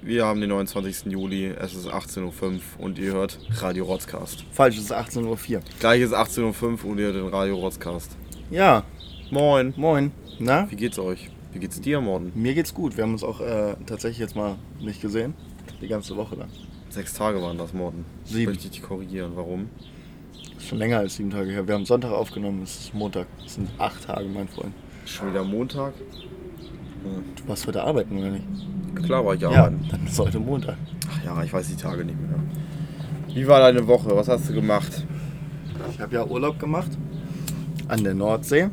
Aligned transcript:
Wir 0.00 0.24
haben 0.24 0.40
den 0.40 0.50
29. 0.50 1.12
Juli, 1.12 1.46
es 1.46 1.74
ist 1.74 1.88
18.05 1.88 2.22
Uhr 2.22 2.60
und 2.78 2.98
ihr 2.98 3.12
hört 3.12 3.38
Radio 3.60 3.84
Rotzcast. 3.84 4.44
Falsch, 4.52 4.76
es 4.76 4.84
ist 4.84 4.92
18.04 4.92 5.56
Uhr. 5.56 5.62
Gleich 5.80 6.02
ist 6.02 6.14
18.05 6.14 6.84
Uhr 6.84 6.90
und 6.90 6.98
ihr 6.98 7.06
hört 7.06 7.16
den 7.16 7.26
Radio 7.28 7.56
Rotzcast. 7.56 8.16
Ja, 8.50 8.84
Moin. 9.30 9.74
moin. 9.76 10.12
Na? 10.38 10.70
Wie 10.70 10.76
geht's 10.76 10.98
euch? 10.98 11.30
Wie 11.52 11.58
geht's 11.58 11.80
dir, 11.80 12.00
Morden? 12.00 12.32
Mir 12.34 12.54
geht's 12.54 12.72
gut. 12.72 12.96
Wir 12.96 13.04
haben 13.04 13.12
uns 13.12 13.24
auch 13.24 13.40
äh, 13.40 13.74
tatsächlich 13.86 14.20
jetzt 14.20 14.36
mal 14.36 14.56
nicht 14.80 15.02
gesehen. 15.02 15.34
Die 15.82 15.88
ganze 15.88 16.16
Woche 16.16 16.36
lang. 16.36 16.48
Sechs 16.88 17.12
Tage 17.12 17.42
waren 17.42 17.58
das, 17.58 17.74
Morden. 17.74 18.04
Sieben. 18.24 18.52
Möchte 18.52 18.66
ich 18.66 18.70
dich 18.70 18.82
korrigieren. 18.82 19.32
Warum? 19.34 19.68
Ist 20.56 20.68
schon 20.68 20.78
länger 20.78 20.98
als 20.98 21.16
sieben 21.16 21.30
Tage 21.30 21.50
her. 21.50 21.66
Wir 21.66 21.74
haben 21.74 21.84
Sonntag 21.84 22.12
aufgenommen, 22.12 22.62
es 22.62 22.80
ist 22.80 22.94
Montag. 22.94 23.26
Es 23.44 23.54
sind 23.54 23.68
acht 23.78 24.04
Tage, 24.06 24.28
mein 24.28 24.48
Freund. 24.48 24.72
Schon 25.04 25.30
wieder 25.30 25.44
Montag? 25.44 25.92
Du 27.36 27.48
warst 27.48 27.66
heute 27.66 27.82
arbeiten, 27.82 28.16
oder 28.16 28.30
nicht? 28.30 28.44
Klar 29.04 29.24
war 29.24 29.34
ich 29.34 29.40
Ja, 29.40 29.50
arbeiten. 29.50 29.80
dann 29.90 30.06
ist 30.06 30.18
heute 30.18 30.38
Montag. 30.40 30.76
Ach 31.10 31.24
ja, 31.24 31.42
ich 31.42 31.52
weiß 31.52 31.68
die 31.68 31.76
Tage 31.76 32.04
nicht 32.04 32.18
mehr. 32.20 32.38
Wie 33.34 33.46
war 33.46 33.60
deine 33.60 33.86
Woche? 33.86 34.10
Was 34.16 34.28
hast 34.28 34.48
du 34.48 34.54
gemacht? 34.54 35.04
Ich 35.92 36.00
habe 36.00 36.14
ja 36.14 36.24
Urlaub 36.26 36.58
gemacht 36.58 36.90
an 37.88 38.02
der 38.04 38.14
Nordsee. 38.14 38.68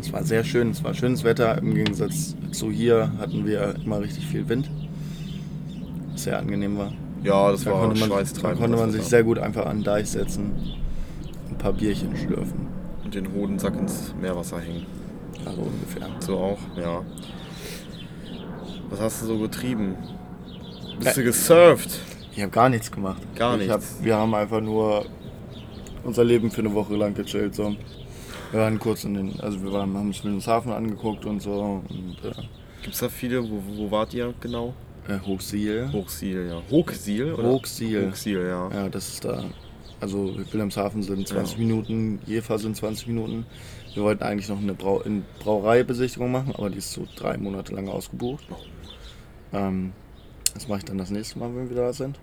Es 0.00 0.12
war 0.12 0.22
sehr 0.22 0.44
schön, 0.44 0.70
es 0.70 0.84
war 0.84 0.92
schönes 0.94 1.24
Wetter. 1.24 1.58
Im 1.58 1.74
Gegensatz 1.74 2.36
zu 2.52 2.70
hier 2.70 3.12
hatten 3.18 3.46
wir 3.46 3.74
immer 3.84 4.00
richtig 4.00 4.26
viel 4.26 4.48
Wind. 4.48 4.70
Was 6.12 6.24
sehr 6.24 6.38
angenehm 6.38 6.76
war. 6.78 6.92
Ja, 7.22 7.50
das 7.50 7.64
Da 7.64 7.70
war 7.72 7.80
konnte 7.80 8.00
man, 8.06 8.10
da 8.10 8.54
konnte 8.54 8.76
man 8.76 8.90
sich 8.90 9.00
Wetter. 9.00 9.08
sehr 9.10 9.24
gut 9.24 9.38
einfach 9.38 9.64
an 9.66 9.78
den 9.78 9.84
Deich 9.84 10.10
setzen, 10.10 10.52
ein 11.50 11.56
paar 11.56 11.72
Bierchen 11.72 12.14
schlürfen. 12.16 12.66
Und 13.02 13.14
den 13.14 13.32
Hodensack 13.32 13.76
ins 13.78 14.14
Meerwasser 14.20 14.60
hängen. 14.60 14.84
Also 15.46 15.62
ungefähr. 15.62 16.06
So 16.20 16.36
auch, 16.38 16.58
ja. 16.76 17.00
Was 18.94 19.00
hast 19.00 19.22
du 19.22 19.26
so 19.26 19.38
getrieben? 19.40 19.96
Bist 21.00 21.16
du 21.16 21.24
gesurft? 21.24 21.98
Ich 22.32 22.40
habe 22.40 22.52
gar 22.52 22.68
nichts 22.68 22.92
gemacht. 22.92 23.20
Gar 23.34 23.60
ich 23.60 23.68
hab, 23.68 23.80
nichts? 23.80 23.96
wir 24.00 24.14
haben 24.14 24.32
einfach 24.36 24.60
nur 24.60 25.04
unser 26.04 26.22
Leben 26.22 26.48
für 26.48 26.60
eine 26.60 26.72
Woche 26.72 26.94
lang 26.94 27.12
gechillt. 27.12 27.56
So. 27.56 27.74
Wir 28.52 28.60
waren 28.60 28.78
kurz 28.78 29.02
in 29.02 29.14
den, 29.14 29.40
also 29.40 29.60
wir 29.64 29.72
waren, 29.72 29.96
haben 29.96 30.06
uns 30.06 30.22
Wilhelmshaven 30.22 30.72
angeguckt 30.72 31.24
und 31.26 31.42
so 31.42 31.82
und 31.84 32.18
äh, 32.24 32.40
Gibt's 32.84 33.00
da 33.00 33.08
viele? 33.08 33.42
Wo, 33.42 33.60
wo 33.74 33.90
wart 33.90 34.14
ihr 34.14 34.32
genau? 34.40 34.74
äh, 35.08 35.18
Hochsiel. 35.26 35.90
Hochsiel, 35.92 36.46
ja. 36.46 36.62
Hochsiel, 36.70 37.32
oder? 37.32 37.48
Hochsiel. 37.48 38.06
Hochsiel, 38.10 38.46
ja. 38.46 38.70
Ja, 38.72 38.88
das 38.88 39.08
ist 39.08 39.24
da. 39.24 39.42
Also 39.98 40.36
Wilhelmshaven 40.52 41.02
sind 41.02 41.26
20 41.26 41.58
Minuten, 41.58 42.20
Jever 42.26 42.60
sind 42.60 42.76
20 42.76 43.08
Minuten. 43.08 43.44
Wir 43.92 44.04
wollten 44.04 44.22
eigentlich 44.22 44.48
noch 44.48 44.60
eine 44.60 44.74
Brau 44.74 45.00
in 45.00 45.24
Brauereibesichtigung 45.40 46.30
machen, 46.30 46.54
aber 46.56 46.70
die 46.70 46.78
ist 46.78 46.92
so 46.92 47.08
drei 47.16 47.36
Monate 47.38 47.74
lang 47.74 47.88
ausgebucht. 47.88 48.44
Ähm, 49.52 49.92
das 50.54 50.68
mache 50.68 50.78
ich 50.78 50.84
dann 50.84 50.98
das 50.98 51.10
nächste 51.10 51.38
Mal, 51.38 51.54
wenn 51.54 51.68
wir 51.68 51.76
da 51.76 51.92
sind. 51.92 52.18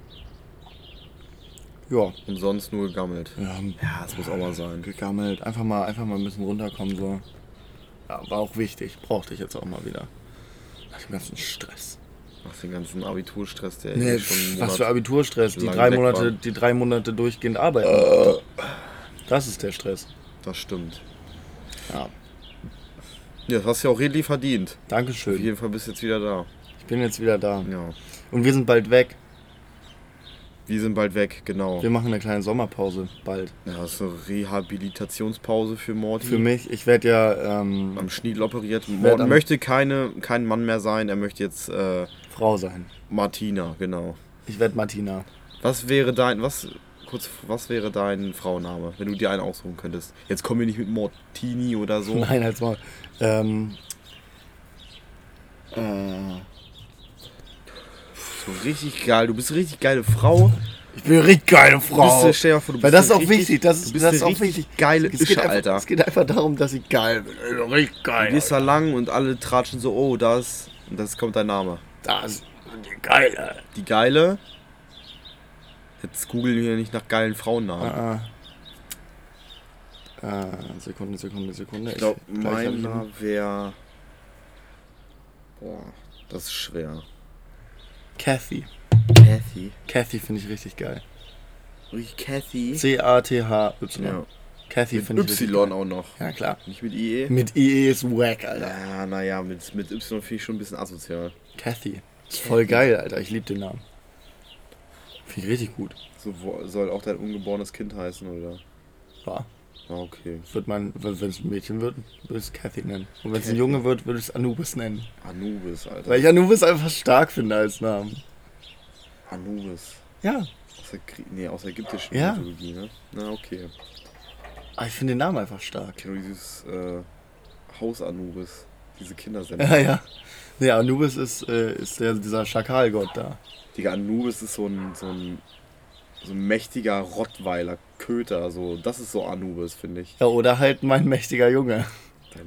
Ja, 1.90 2.14
Und 2.28 2.38
sonst 2.38 2.72
nur 2.72 2.88
gegammelt. 2.88 3.32
wir 3.38 3.50
haben 3.54 3.76
Ja, 3.82 4.04
das 4.04 4.18
muss 4.18 4.30
auch 4.30 4.38
mal 4.38 4.54
sein. 4.54 4.82
gegammelt, 4.82 5.42
einfach 5.44 5.64
mal, 5.64 5.84
einfach 5.84 6.06
mal 6.06 6.16
ein 6.18 6.24
bisschen 6.24 6.46
runterkommen 6.46 6.96
so. 6.96 7.20
Ja, 8.08 8.22
war 8.30 8.40
auch 8.40 8.56
wichtig, 8.56 8.98
brauchte 9.02 9.34
ich 9.34 9.40
jetzt 9.42 9.56
auch 9.58 9.66
mal 9.66 9.84
wieder. 9.86 10.08
Nach 10.92 11.02
dem 11.02 11.12
ganzen 11.12 11.36
Stress. 11.38 11.98
Nach 12.46 12.56
dem 12.56 12.72
ganzen 12.72 13.04
Abiturstress, 13.04 13.78
der 13.80 13.98
Nee, 13.98 14.20
schon 14.20 14.60
was 14.60 14.78
für 14.78 14.88
Abiturstress, 14.88 15.56
die 15.56 15.68
drei 15.68 15.92
Monate, 15.92 16.24
war. 16.24 16.32
die 16.32 16.52
drei 16.54 16.74
Monate 16.74 17.14
durchgehend 17.14 17.58
arbeiten. 17.58 18.40
Das 19.28 19.48
ist 19.48 19.62
der 19.62 19.72
Stress. 19.72 20.08
Das 20.44 20.58
stimmt. 20.58 21.02
Ja, 21.94 22.08
Ja, 23.48 23.58
das 23.60 23.66
hast 23.66 23.84
du 23.84 23.90
ja 23.90 23.94
auch 23.94 24.00
redlich 24.00 24.26
verdient. 24.26 24.72
Auf 24.72 24.78
Dankeschön. 24.88 25.42
jeden 25.42 25.58
Fall 25.58 25.70
bist 25.70 25.88
du 25.88 25.92
jetzt 25.92 26.02
wieder 26.02 26.20
da. 26.20 26.46
Bin 26.92 27.00
jetzt 27.00 27.22
wieder 27.22 27.38
da. 27.38 27.64
Ja. 27.72 27.90
Und 28.32 28.44
wir 28.44 28.52
sind 28.52 28.66
bald 28.66 28.90
weg. 28.90 29.16
Wir 30.68 30.82
sind 30.82 30.94
bald 30.94 31.16
weg, 31.16 31.42
genau. 31.46 31.82
Wir 31.82 31.90
machen 31.90 32.08
eine 32.08 32.20
kleine 32.20 32.44
Sommerpause 32.44 33.08
bald. 33.24 33.54
Ja, 33.66 33.78
das 33.78 33.94
ist 33.94 34.02
eine 34.02 34.12
Rehabilitationspause 34.28 35.78
für 35.78 35.94
Morty. 35.94 36.28
Für 36.28 36.38
mich, 36.38 36.70
ich 36.70 36.86
werde 36.88 37.08
ja 37.08 37.62
ähm, 37.62 37.98
Am 37.98 38.10
Schniedel 38.10 38.44
operiert. 38.44 38.84
am- 38.90 39.30
möchte 39.30 39.58
keine, 39.58 40.10
kein 40.20 40.46
Mann 40.46 40.66
mehr 40.66 40.82
sein. 40.82 41.08
Er 41.08 41.16
möchte 41.16 41.42
jetzt 41.46 41.70
äh, 41.70 42.08
Frau 42.30 42.58
sein. 42.58 42.86
Martina, 43.10 43.74
genau. 43.80 44.18
Ich 44.46 44.60
werde 44.60 44.76
Martina. 44.76 45.24
Was 45.62 45.88
wäre 45.88 46.12
dein, 46.14 46.42
was, 46.42 46.68
kurz, 47.06 47.30
was 47.48 47.70
wäre 47.70 47.90
dein 47.90 48.34
Frauenname, 48.34 48.92
wenn 48.98 49.08
du 49.08 49.16
dir 49.16 49.32
einen 49.32 49.42
aussuchen 49.42 49.78
könntest? 49.78 50.14
Jetzt 50.28 50.44
kommen 50.44 50.60
wir 50.60 50.68
nicht 50.68 50.78
mit 50.80 50.90
Mortini 50.90 51.78
oder 51.78 52.02
so. 52.02 52.16
Nein, 52.20 52.44
als 52.44 52.60
mal. 52.60 52.76
Ähm, 53.22 53.76
äh, 55.74 56.42
So 58.46 58.52
richtig 58.64 59.06
geil. 59.06 59.28
Du 59.28 59.34
bist 59.34 59.52
eine 59.52 59.60
richtig 59.60 59.80
geile 59.80 60.04
Frau. 60.04 60.52
ich 60.96 61.04
bin 61.04 61.14
eine 61.14 61.26
richtig 61.28 61.48
geile 61.48 61.72
Du 61.74 61.78
bist, 61.80 61.90
Frau. 61.92 62.34
stell 62.34 62.54
dir 62.54 62.62
vor, 62.62 62.76
du 62.76 62.82
Weil 62.84 62.92
bist 62.92 63.00
das 63.00 63.06
ist 63.06 63.12
auch 63.12 63.20
richtig, 63.20 63.40
wichtig. 63.40 63.62
Das 63.62 63.80
du 63.82 63.86
ist, 63.88 63.94
bist 63.94 64.06
das 64.06 64.14
ist 64.16 64.24
auch 64.24 64.28
richtig 64.30 64.42
wichtig. 64.58 64.78
geile 64.78 65.08
es 65.10 65.22
Ische, 65.22 65.40
einfach, 65.42 65.52
Alter. 65.56 65.76
es 65.76 65.86
geht 65.86 66.06
einfach 66.06 66.26
darum, 66.26 66.56
dass 66.56 66.74
ich 66.74 66.88
geil 66.90 67.22
bin. 67.22 67.34
Ich 67.34 67.58
bin 67.58 67.74
richtig 67.74 67.98
Du 67.98 68.04
geil. 68.04 68.32
gehst 68.32 68.52
da 68.52 68.58
lang 68.58 68.94
und 68.94 69.10
alle 69.10 69.40
tratschen 69.40 69.80
so, 69.80 69.94
oh, 69.96 70.18
das. 70.18 70.70
Und 70.90 71.00
das 71.00 71.18
kommt 71.18 71.36
dein 71.36 71.48
Name. 71.48 71.80
Das 72.04 72.44
die 72.86 73.02
geile. 73.02 73.62
Die 73.76 73.86
geile. 73.86 74.38
Jetzt 76.04 76.28
googeln 76.30 76.56
wir 76.58 76.76
nicht 76.78 76.94
nach 76.94 77.08
geilen 77.08 77.36
Frauennamen. 77.36 77.88
Ah, 77.92 78.22
ah. 80.24 80.44
Äh, 80.44 80.80
Sekunde, 80.80 81.18
Sekunde, 81.18 81.54
Sekunde. 81.54 81.92
Ich 81.92 81.98
glaube, 81.98 82.20
meiner 82.28 83.06
wäre. 83.20 83.74
Boah, 85.60 85.84
das 86.30 86.44
ist 86.46 86.54
schwer. 86.54 87.04
Kathy. 88.24 88.66
Cathy. 89.16 89.72
Kathy 89.88 90.20
finde 90.20 90.42
ich 90.42 90.48
richtig 90.48 90.76
geil. 90.76 91.02
Richtig 91.92 92.18
Cathy. 92.18 92.74
C-A-T-H-Y. 92.76 94.04
Ja. 94.04 94.26
Kathy 94.70 95.02
finde 95.02 95.24
ich 95.24 95.42
Y 95.42 95.72
auch 95.72 95.86
noch. 95.86 96.20
Ja, 96.20 96.32
klar. 96.32 96.60
Nicht 96.68 96.84
mit 96.84 96.94
IE. 96.94 97.28
Mit 97.30 97.56
IE 97.56 97.90
ist 97.90 98.04
wack, 98.04 98.46
Alter. 98.46 98.68
Ja, 98.68 99.06
naja, 99.08 99.42
mit, 99.42 99.74
mit 99.74 99.90
Y 99.90 100.22
finde 100.22 100.36
ich 100.36 100.44
schon 100.44 100.56
ein 100.56 100.60
bisschen 100.60 100.78
asozial. 100.78 101.32
Kathy. 101.58 102.02
Ist 102.30 102.42
voll 102.42 102.68
geil, 102.68 102.96
Alter. 102.96 103.20
Ich 103.20 103.32
liebe 103.32 103.48
den 103.48 103.62
Namen. 103.62 103.82
Finde 105.26 105.48
ich 105.48 105.54
richtig 105.54 105.76
gut. 105.76 105.96
So 106.20 106.32
soll 106.66 106.92
auch 106.92 107.02
dein 107.02 107.18
ungeborenes 107.18 107.74
Kind 107.74 107.96
heißen, 107.96 108.28
oder? 108.28 108.60
Ja. 109.26 109.46
Ah, 109.92 110.04
okay. 110.04 110.40
Wird 110.54 110.68
man, 110.68 110.94
wenn 110.96 111.14
es 111.14 111.40
ein 111.40 111.50
Mädchen 111.50 111.82
wird, 111.82 111.96
würde 112.24 112.40
ich 112.40 112.46
es 112.46 112.54
Kathy 112.54 112.82
nennen. 112.82 113.08
Und 113.24 113.34
wenn 113.34 113.42
es 113.42 113.50
ein. 113.50 113.58
Junge 113.58 113.84
wird, 113.84 114.06
würde 114.06 114.20
ich 114.20 114.30
es 114.30 114.36
Anubis 114.36 114.78
nennen. 114.78 115.04
Anubis, 115.28 115.86
Alter. 115.86 116.10
Weil 116.10 116.22
ich 116.22 116.28
Anubis 116.28 116.64
einfach 116.64 116.90
stark 116.90 117.30
finde 117.30 117.58
als 117.58 117.82
Namen. 117.82 118.16
Anubis. 119.30 119.96
Ja. 120.24 120.38
Aus 120.40 120.92
der, 120.92 121.00
nee, 121.32 121.48
aus 121.48 121.64
der 121.64 121.72
ägyptischen 121.72 122.16
Ja. 122.16 122.34
Mythologie, 122.34 122.74
ne? 122.74 122.90
Na, 123.12 123.32
okay. 123.32 123.68
Aber 124.78 124.88
ich 124.88 124.94
finde 124.94 125.12
den 125.12 125.18
Namen 125.18 125.40
einfach 125.40 125.60
stark. 125.60 125.98
Kenne 125.98 126.14
nur 126.16 126.24
dieses 126.24 126.64
äh, 126.64 127.02
Haus 127.82 128.02
Anubis. 128.02 128.66
Diese 128.98 129.14
Kindersendung. 129.14 129.68
Ja, 129.68 129.78
ja. 129.78 130.02
Nee, 130.60 130.72
Anubis 130.72 131.18
ist, 131.18 131.50
äh, 131.50 131.74
ist 131.74 132.00
der, 132.00 132.14
dieser 132.14 132.46
Schakalgott 132.46 133.10
da. 133.14 133.38
Digga, 133.76 133.92
Anubis 133.92 134.42
ist 134.42 134.54
so 134.54 134.68
ein, 134.68 134.92
so 134.94 135.08
ein, 135.08 135.40
so 136.24 136.34
ein 136.34 136.48
mächtiger 136.48 137.00
Rottweiler, 137.00 137.78
Köter. 137.98 138.52
So. 138.52 138.78
Das 138.78 139.00
ist 139.00 139.12
so 139.12 139.26
Anubis, 139.26 139.74
finde 139.74 140.02
ich. 140.02 140.16
Ja, 140.20 140.28
oder 140.28 140.60
halt 140.60 140.84
mein 140.84 141.06
mächtiger 141.06 141.50
Junge. 141.50 141.86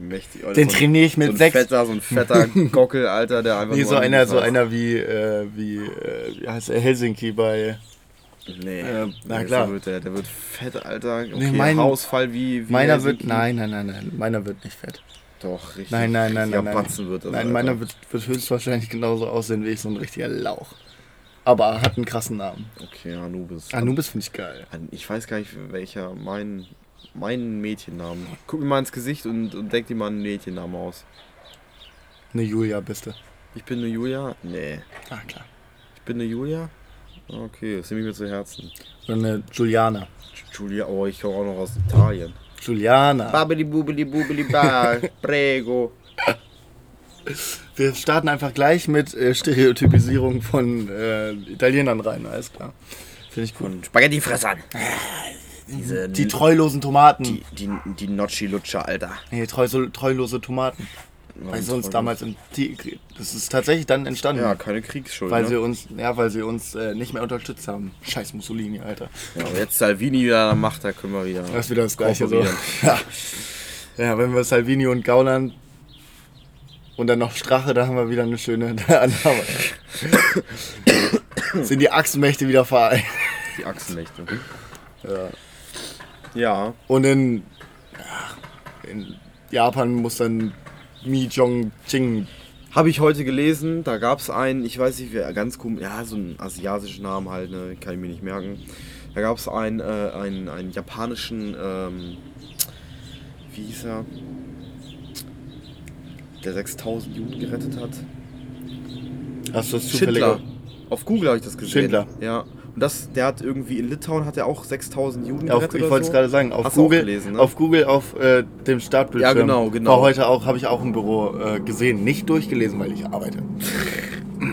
Mächtig, 0.01 0.43
Den 0.55 0.71
so 0.71 0.77
trainiere 0.77 1.05
ich 1.05 1.17
mit 1.19 1.27
so 1.29 1.33
ein 1.35 1.37
sechs. 1.37 1.53
Fetter, 1.57 1.85
so 1.85 1.93
ein 1.93 2.01
fetter 2.01 2.47
Gockel, 2.73 3.07
Alter, 3.07 3.43
der 3.43 3.59
einfach 3.59 3.77
Nee, 3.77 3.83
so 3.83 3.97
einer, 3.97 4.19
Anubis 4.21 4.31
so 4.31 4.39
einer 4.39 4.71
wie, 4.73 4.97
äh, 4.97 5.47
wie, 5.55 5.77
äh, 5.77 6.41
wie 6.41 6.49
heißt 6.49 6.71
er, 6.71 6.81
Helsinki 6.81 7.33
bei. 7.33 7.79
Nee, 8.63 8.81
Äh, 8.81 9.07
na 9.27 9.39
nee, 9.41 9.45
klar. 9.45 9.67
so 9.67 9.73
Wird 9.75 9.87
der, 9.87 10.01
der 10.01 10.15
wird 10.15 10.27
fett, 10.27 10.77
Alter. 10.85 11.21
Okay, 11.21 11.35
Nee, 11.37 11.51
mein- 11.57 11.77
Hausfall 11.79 12.33
wie, 12.33 12.67
wie 12.67 12.73
Meiner 12.73 12.95
wird. 13.03 13.17
Helsinki. 13.21 13.27
Nein, 13.27 13.57
nein, 13.57 13.71
nein, 13.71 13.87
nein. 13.87 14.13
Meiner 14.17 14.47
wird 14.47 14.65
nicht 14.65 14.77
fett. 14.77 15.03
Doch, 15.43 15.77
richtig. 15.77 15.91
Nein, 15.91 16.13
nein, 16.13 16.33
nein, 16.33 16.49
nein. 16.49 16.65
Nein, 16.65 16.75
Batzen 16.75 17.09
wird 17.11 17.25
das, 17.27 17.33
nein 17.33 17.41
Alter. 17.41 17.53
meiner 17.53 17.81
wird, 17.81 17.95
wird 18.11 18.27
höchstwahrscheinlich 18.27 18.89
genauso 18.89 19.27
aussehen 19.29 19.65
wie 19.67 19.69
ich, 19.71 19.81
so 19.83 19.91
ein 19.91 19.97
richtiger 19.99 20.29
Lauch. 20.29 20.69
Aber 21.45 21.67
er 21.67 21.83
hat 21.83 21.97
einen 21.97 22.07
krassen 22.07 22.39
Namen. 22.39 22.71
Okay, 22.83 23.15
Anubis. 23.15 23.73
Anubis 23.75 24.09
finde 24.09 24.27
ich 24.27 24.33
geil. 24.33 24.67
Ich 24.91 25.09
weiß 25.09 25.27
gar 25.27 25.39
nicht, 25.39 25.51
welcher 25.71 26.15
mein, 26.15 26.67
mein 27.13 27.61
Mädchennamen. 27.61 28.27
Guck 28.47 28.61
mir 28.61 28.67
mal 28.67 28.79
ins 28.79 28.93
Gesicht 28.93 29.27
und, 29.27 29.55
und 29.55 29.73
denk 29.73 29.87
dir 29.87 29.97
mal 29.97 30.07
einen 30.07 30.23
Mädchennamen 30.23 30.75
aus. 30.75 31.05
Eine 32.33 32.43
Julia 32.43 32.81
bist 32.81 33.07
du. 33.07 33.15
Ich 33.55 33.65
bin 33.65 33.79
eine 33.79 33.89
Julia? 33.89 34.35
Nee. 34.43 34.81
Ah, 35.11 35.19
klar. 35.27 35.45
Ich 35.97 36.03
bin 36.03 36.17
eine 36.17 36.25
Julia? 36.25 36.71
Okay, 37.29 37.79
das 37.79 37.91
nehme 37.91 38.01
ich 38.03 38.07
mir 38.09 38.15
zu 38.15 38.29
Herzen. 38.29 38.71
Oder 39.07 39.15
eine 39.15 39.43
Juliana. 39.53 40.09
Julia, 40.53 40.87
oh, 40.87 41.07
ich 41.07 41.21
komme 41.21 41.37
auch 41.37 41.45
noch 41.45 41.59
aus 41.59 41.77
Italien. 41.77 42.33
Juliana. 42.61 43.31
Babili 43.31 43.65
bubili 43.65 44.05
bubili 44.05 44.45
ba, 44.45 44.97
prego. 45.23 45.93
Wir 47.77 47.95
starten 47.95 48.29
einfach 48.29 48.55
gleich 48.55 48.89
mit 48.89 49.15
äh, 49.15 49.35
Stereotypisierung 49.35 50.43
von 50.43 50.89
äh, 50.89 51.33
Italienern 51.33 52.01
rein, 52.01 52.27
alles 52.27 52.53
klar. 52.53 52.73
Finde 53.31 53.51
ich 53.51 53.55
cool. 53.61 53.67
Und 53.67 53.87
Spaghettifressern. 53.87 54.59
Diese 55.67 56.09
Die 56.09 56.29
treulosen 56.29 56.81
Tomaten. 56.81 57.25
die, 57.25 57.43
die, 57.53 57.71
die 57.99 58.09
Nocci-Lutscher, 58.09 58.87
Alter. 58.87 59.13
Nee, 59.31 59.47
treu, 59.47 59.67
treuslose 59.67 60.41
Tomaten. 60.41 60.87
Weil 61.37 61.63
sie 61.63 61.75
uns 61.75 61.91
damals 61.91 62.23
im. 62.23 62.37
Das 63.19 63.35
ist 63.35 63.51
tatsächlich 63.51 63.87
dann 63.87 64.07
entstanden. 64.07 64.43
Ja, 64.43 64.55
keine 64.55 64.83
Kriegsschuld. 64.83 65.33
Weil 65.33 65.43
ne? 65.43 65.49
sie 65.49 65.61
uns, 65.61 65.89
ja, 65.97 66.17
weil 66.17 66.31
sie 66.31 66.43
uns 66.43 66.77
äh, 66.77 66.95
nicht 66.95 67.13
mehr 67.13 67.25
unterstützt 67.25 67.67
haben. 67.67 67.91
Scheiß 68.03 68.35
Mussolini, 68.35 68.81
Alter. 68.81 69.09
ja, 69.35 69.45
aber 69.45 69.59
jetzt 69.59 69.77
Salvini 69.77 70.23
wieder 70.23 70.43
an 70.43 70.49
der 70.51 70.57
Macht, 70.57 70.85
da 70.85 70.93
können 70.93 71.13
wir 71.13 71.27
wieder. 71.27 71.43
Das 71.43 71.67
ist 71.67 71.71
wieder 71.71 71.83
das 71.83 71.97
Gleiche 71.97 72.29
so. 72.29 72.45
Ja. 72.83 72.99
ja, 73.97 74.19
wenn 74.19 74.33
wir 74.33 74.45
Salvini 74.45 74.87
und 74.87 75.05
Gauland 75.05 75.55
und 76.97 77.07
dann 77.09 77.19
noch 77.19 77.35
Strache, 77.35 77.75
da 77.75 77.87
haben 77.87 77.97
wir 77.97 78.11
wieder 78.11 78.23
eine 78.23 78.39
schöne 78.39 78.77
Annahme. 78.89 79.43
Sind 81.63 81.81
die 81.81 81.91
Achsenmächte 81.91 82.49
wieder 82.49 82.65
vereint. 82.65 83.05
Die 83.59 83.65
Achsenmächte. 83.65 84.25
Ja. 85.03 85.29
Ja, 86.35 86.75
Und 86.89 87.05
in, 87.05 87.45
in 88.91 89.15
Japan 89.51 89.95
muss 89.95 90.17
dann 90.17 90.53
Mi 91.05 91.27
Jong 91.31 91.71
Ching. 91.87 92.27
habe 92.73 92.91
ich 92.91 92.99
heute 92.99 93.25
gelesen. 93.25 93.85
Da 93.85 93.99
gab 93.99 94.19
es 94.19 94.31
einen, 94.31 94.65
ich 94.65 94.77
weiß 94.77 94.99
nicht, 94.99 95.13
wer, 95.13 95.33
ganz 95.33 95.59
komisch, 95.59 95.83
ja, 95.83 96.05
so 96.05 96.17
einen 96.17 96.35
asiatischen 96.41 97.05
Namen 97.05 97.29
halt, 97.31 97.53
ne, 97.53 97.77
kann 97.79 97.95
ich 97.95 98.01
mir 98.01 98.09
nicht 98.09 98.23
merken. 98.25 98.59
Da 99.15 99.21
gab 99.21 99.37
es 99.39 99.47
einen, 99.47 99.79
äh, 99.79 99.85
einen, 99.85 100.49
einen 100.49 100.73
japanischen, 100.73 101.55
ähm, 101.63 102.17
wie 103.55 103.63
hieß 103.63 103.85
er? 103.85 104.05
Der 106.45 106.53
6000 106.53 107.17
Juden 107.17 107.39
gerettet 107.39 107.81
hat. 107.81 107.91
Hast 109.53 109.73
du 109.73 109.77
das 109.77 109.89
zufällig? 109.89 110.23
Schindler. 110.23 110.41
Auf 110.91 111.05
Google 111.05 111.29
habe 111.29 111.39
ich 111.39 111.45
das 111.45 111.57
gesehen. 111.57 111.83
Schindler. 111.83 112.07
Ja. 112.21 112.41
Und 112.75 112.81
das, 112.83 113.11
der 113.13 113.27
hat 113.27 113.41
irgendwie 113.41 113.79
in 113.79 113.89
Litauen 113.89 114.25
hat 114.25 114.37
er 114.37 114.47
auch 114.47 114.65
6000 114.65 115.27
Juden 115.27 115.51
Auf, 115.51 115.61
gerettet. 115.61 115.81
ich 115.81 115.91
wollte 115.91 116.03
es 116.03 116.07
so. 116.09 116.13
gerade 116.13 116.29
sagen, 116.29 116.53
auf 116.53 116.65
Hast 116.65 116.75
Google, 116.75 117.01
gelesen, 117.01 117.35
ne? 117.35 117.39
auf 117.39 117.55
Google, 117.55 117.85
auf 117.85 118.19
äh, 118.19 118.43
dem 118.67 118.81
Startbildschirm. 118.81 119.37
Ja, 119.37 119.41
genau, 119.43 119.71
genau. 119.71 119.93
War 119.93 120.01
heute 120.01 120.27
auch, 120.27 120.45
habe 120.45 120.59
ich 120.59 120.67
auch 120.67 120.83
im 120.83 120.93
Büro 120.93 121.37
äh, 121.39 121.61
gesehen. 121.61 122.03
Nicht 122.03 122.29
durchgelesen, 122.29 122.79
weil 122.81 122.93
ich 122.93 123.07
arbeite. 123.07 123.39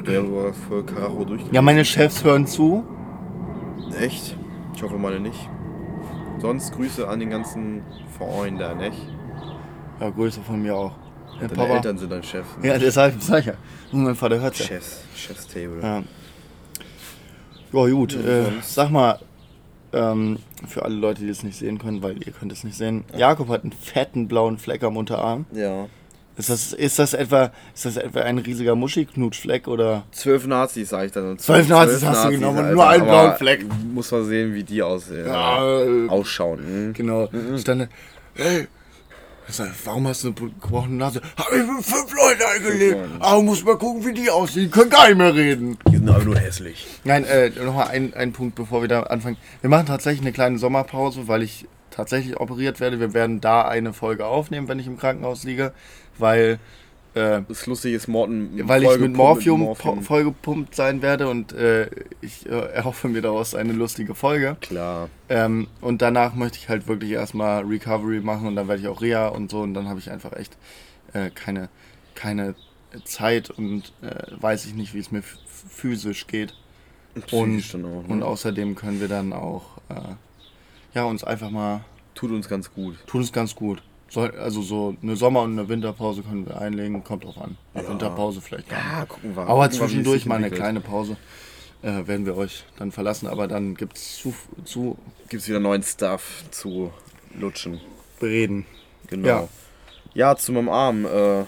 Der 0.07 0.23
war 0.31 0.53
voll 0.53 0.83
Karacho 0.83 1.25
durchgegangen. 1.25 1.53
Ja, 1.53 1.61
meine 1.61 1.83
Chefs 1.83 2.23
hören 2.23 2.45
zu. 2.45 2.83
Echt? 3.99 4.37
Ich 4.75 4.83
hoffe 4.83 4.97
meine 4.97 5.19
nicht. 5.19 5.49
Sonst 6.39 6.73
Grüße 6.73 7.07
an 7.07 7.19
den 7.19 7.31
ganzen 7.31 7.81
Verein 8.17 8.57
da, 8.57 8.73
nicht? 8.75 8.97
Ja, 9.99 10.09
Grüße 10.09 10.41
von 10.41 10.61
mir 10.61 10.75
auch. 10.75 10.93
Deine 11.39 11.73
Eltern 11.73 11.97
sind 11.97 12.11
dein 12.11 12.23
Chef. 12.23 12.45
Ja, 12.61 12.77
deshalb 12.77 13.21
sag 13.21 13.39
ich 13.39 13.45
ja. 13.47 13.53
Und 13.91 14.03
mein 14.03 14.15
Vater 14.15 14.39
hört 14.39 14.57
ja. 14.59 14.65
Chefs, 14.65 15.03
Chefstable. 15.15 15.81
Ja, 15.81 16.03
ja 17.73 17.89
gut. 17.89 18.15
Äh, 18.15 18.45
sag 18.61 18.91
mal, 18.91 19.19
ähm, 19.93 20.39
für 20.67 20.83
alle 20.83 20.95
Leute, 20.95 21.21
die 21.21 21.29
es 21.29 21.43
nicht 21.43 21.57
sehen 21.57 21.79
können, 21.79 22.03
weil 22.03 22.17
ihr 22.23 22.31
könnt 22.31 22.51
es 22.51 22.63
nicht 22.63 22.77
sehen. 22.77 23.03
Jakob 23.15 23.49
hat 23.49 23.63
einen 23.63 23.71
fetten 23.71 24.27
blauen 24.27 24.57
Fleck 24.57 24.83
am 24.83 24.97
Unterarm. 24.97 25.45
Ja. 25.53 25.87
Ist 26.37 26.49
das, 26.49 26.73
ist 26.73 26.97
das 26.97 27.13
etwa, 27.13 27.51
ist 27.75 27.85
das 27.85 27.97
etwa 27.97 28.21
ein 28.21 28.37
riesiger 28.37 28.75
Muschi-Knutschfleck 28.75 29.67
oder? 29.67 30.03
Zwölf 30.11 30.47
Nazis, 30.47 30.89
sag 30.89 31.05
ich 31.05 31.11
dann. 31.11 31.37
Zwölf 31.37 31.67
Nazis 31.67 32.05
hast 32.05 32.25
du 32.25 32.31
genommen 32.31 32.65
und 32.65 32.73
nur 32.73 32.87
einen 32.87 33.03
blauen 33.03 33.35
Fleck. 33.35 33.65
Muss 33.93 34.11
man 34.11 34.25
sehen, 34.25 34.53
wie 34.53 34.63
die 34.63 34.81
aussehen. 34.81 35.27
Ja, 35.27 35.81
äh, 35.81 36.07
Ausschauen. 36.07 36.87
Mhm. 36.89 36.93
Genau. 36.93 37.29
Stand 37.57 37.81
da, 37.81 37.87
hey, 38.35 38.67
sag, 39.49 39.69
warum 39.85 40.07
hast 40.07 40.23
du 40.23 40.27
eine 40.27 40.35
gebrochene 40.35 40.95
Nase? 40.95 41.21
Hab 41.37 41.51
ich 41.51 41.65
mit 41.65 41.83
fünf 41.83 42.13
Leuten 42.13 42.41
eingelebt. 42.55 43.01
Leute. 43.01 43.09
Aber 43.19 43.41
muss 43.41 43.63
mal 43.63 43.77
gucken, 43.77 44.05
wie 44.05 44.13
die 44.13 44.29
aussehen. 44.29 44.71
Können 44.71 44.89
gar 44.89 45.07
nicht 45.07 45.17
mehr 45.17 45.35
reden. 45.35 45.77
Die 45.89 45.97
sind 45.97 46.09
aber 46.09 46.23
nur 46.23 46.37
hässlich. 46.37 46.87
Nein, 47.03 47.25
äh, 47.25 47.49
nochmal 47.49 47.87
ein, 47.89 48.13
ein 48.13 48.33
Punkt, 48.33 48.55
bevor 48.55 48.81
wir 48.81 48.87
da 48.87 49.03
anfangen. 49.03 49.37
Wir 49.61 49.69
machen 49.69 49.87
tatsächlich 49.87 50.21
eine 50.21 50.31
kleine 50.31 50.57
Sommerpause, 50.57 51.27
weil 51.27 51.43
ich 51.43 51.67
tatsächlich 51.89 52.39
operiert 52.39 52.79
werde. 52.79 52.99
Wir 52.99 53.13
werden 53.13 53.41
da 53.41 53.63
eine 53.63 53.93
Folge 53.93 54.25
aufnehmen, 54.25 54.67
wenn 54.67 54.79
ich 54.79 54.87
im 54.87 54.97
Krankenhaus 54.97 55.43
liege, 55.43 55.73
weil, 56.17 56.59
äh, 57.13 57.41
Das 57.47 57.65
Lustige 57.67 57.95
ist, 57.95 58.07
Morten. 58.07 58.67
weil 58.67 58.83
ich 58.83 58.97
mit 58.99 59.13
Morphium, 59.15 59.61
Morphium. 59.61 60.01
vollgepumpt 60.01 60.75
sein 60.75 61.01
werde 61.01 61.27
und 61.29 61.51
äh, 61.53 61.89
ich 62.21 62.45
äh, 62.47 62.49
erhoffe 62.49 63.07
mir 63.09 63.21
daraus 63.21 63.53
eine 63.55 63.73
lustige 63.73 64.15
Folge. 64.15 64.57
Klar. 64.61 65.09
Ähm, 65.29 65.67
und 65.81 66.01
danach 66.01 66.35
möchte 66.35 66.57
ich 66.57 66.69
halt 66.69 66.87
wirklich 66.87 67.11
erstmal 67.11 67.63
Recovery 67.63 68.19
machen 68.21 68.47
und 68.47 68.55
dann 68.55 68.67
werde 68.67 68.81
ich 68.81 68.87
auch 68.87 69.01
Reha 69.01 69.27
und 69.29 69.51
so 69.51 69.61
und 69.61 69.73
dann 69.73 69.87
habe 69.89 69.99
ich 69.99 70.09
einfach 70.11 70.33
echt 70.33 70.57
äh, 71.13 71.29
keine, 71.31 71.69
keine 72.15 72.55
Zeit 73.05 73.49
und 73.49 73.93
äh, 74.01 74.15
weiß 74.41 74.65
ich 74.65 74.73
nicht, 74.75 74.93
wie 74.93 74.99
es 74.99 75.11
mir 75.11 75.23
physisch 75.23 76.27
geht. 76.27 76.53
Psychisch 77.27 77.71
dann 77.73 77.85
auch. 77.85 78.03
Ne? 78.07 78.13
Und 78.13 78.23
außerdem 78.23 78.75
können 78.75 79.01
wir 79.01 79.07
dann 79.09 79.33
auch 79.33 79.63
äh, 79.89 80.15
ja, 80.93 81.03
uns 81.03 81.23
einfach 81.23 81.49
mal, 81.49 81.83
Tut 82.15 82.31
uns 82.31 82.47
ganz 82.49 82.73
gut. 82.73 82.95
tun 83.07 83.21
es 83.21 83.31
ganz 83.31 83.55
gut. 83.55 83.81
Soll, 84.11 84.31
also 84.37 84.61
so 84.61 84.93
eine 85.01 85.15
Sommer- 85.15 85.43
und 85.43 85.57
eine 85.57 85.69
Winterpause 85.69 86.21
können 86.21 86.45
wir 86.45 86.59
einlegen, 86.59 87.01
kommt 87.03 87.23
drauf 87.23 87.37
an. 87.37 87.55
Eine 87.73 87.83
Ja. 87.85 87.89
Winterpause 87.91 88.41
vielleicht 88.41 88.67
gar 88.69 88.77
nicht. 88.77 88.91
Ja, 88.91 89.05
gucken 89.05 89.35
wir. 89.37 89.43
Aber 89.43 89.63
gucken 89.63 89.71
zwischendurch 89.79 90.25
mal 90.25 90.35
eine 90.35 90.47
entwickelt. 90.47 90.63
kleine 90.65 90.81
Pause. 90.81 91.15
Äh, 91.81 92.05
werden 92.07 92.25
wir 92.25 92.35
euch 92.35 92.63
dann 92.77 92.91
verlassen, 92.91 93.27
aber 93.27 93.47
dann 93.47 93.73
gibt 93.75 93.95
es 93.97 94.17
zu, 94.17 94.33
zu 94.65 94.97
Gibt's 95.29 95.47
wieder 95.47 95.59
neuen 95.61 95.81
Stuff 95.81 96.43
zu 96.51 96.91
lutschen. 97.39 97.79
bereden. 98.19 98.65
Genau. 99.07 99.27
Ja. 99.27 99.47
Ja, 100.13 100.35
zu 100.35 100.51
meinem 100.51 100.67
Arm. 100.69 101.05
Äh, 101.05 101.45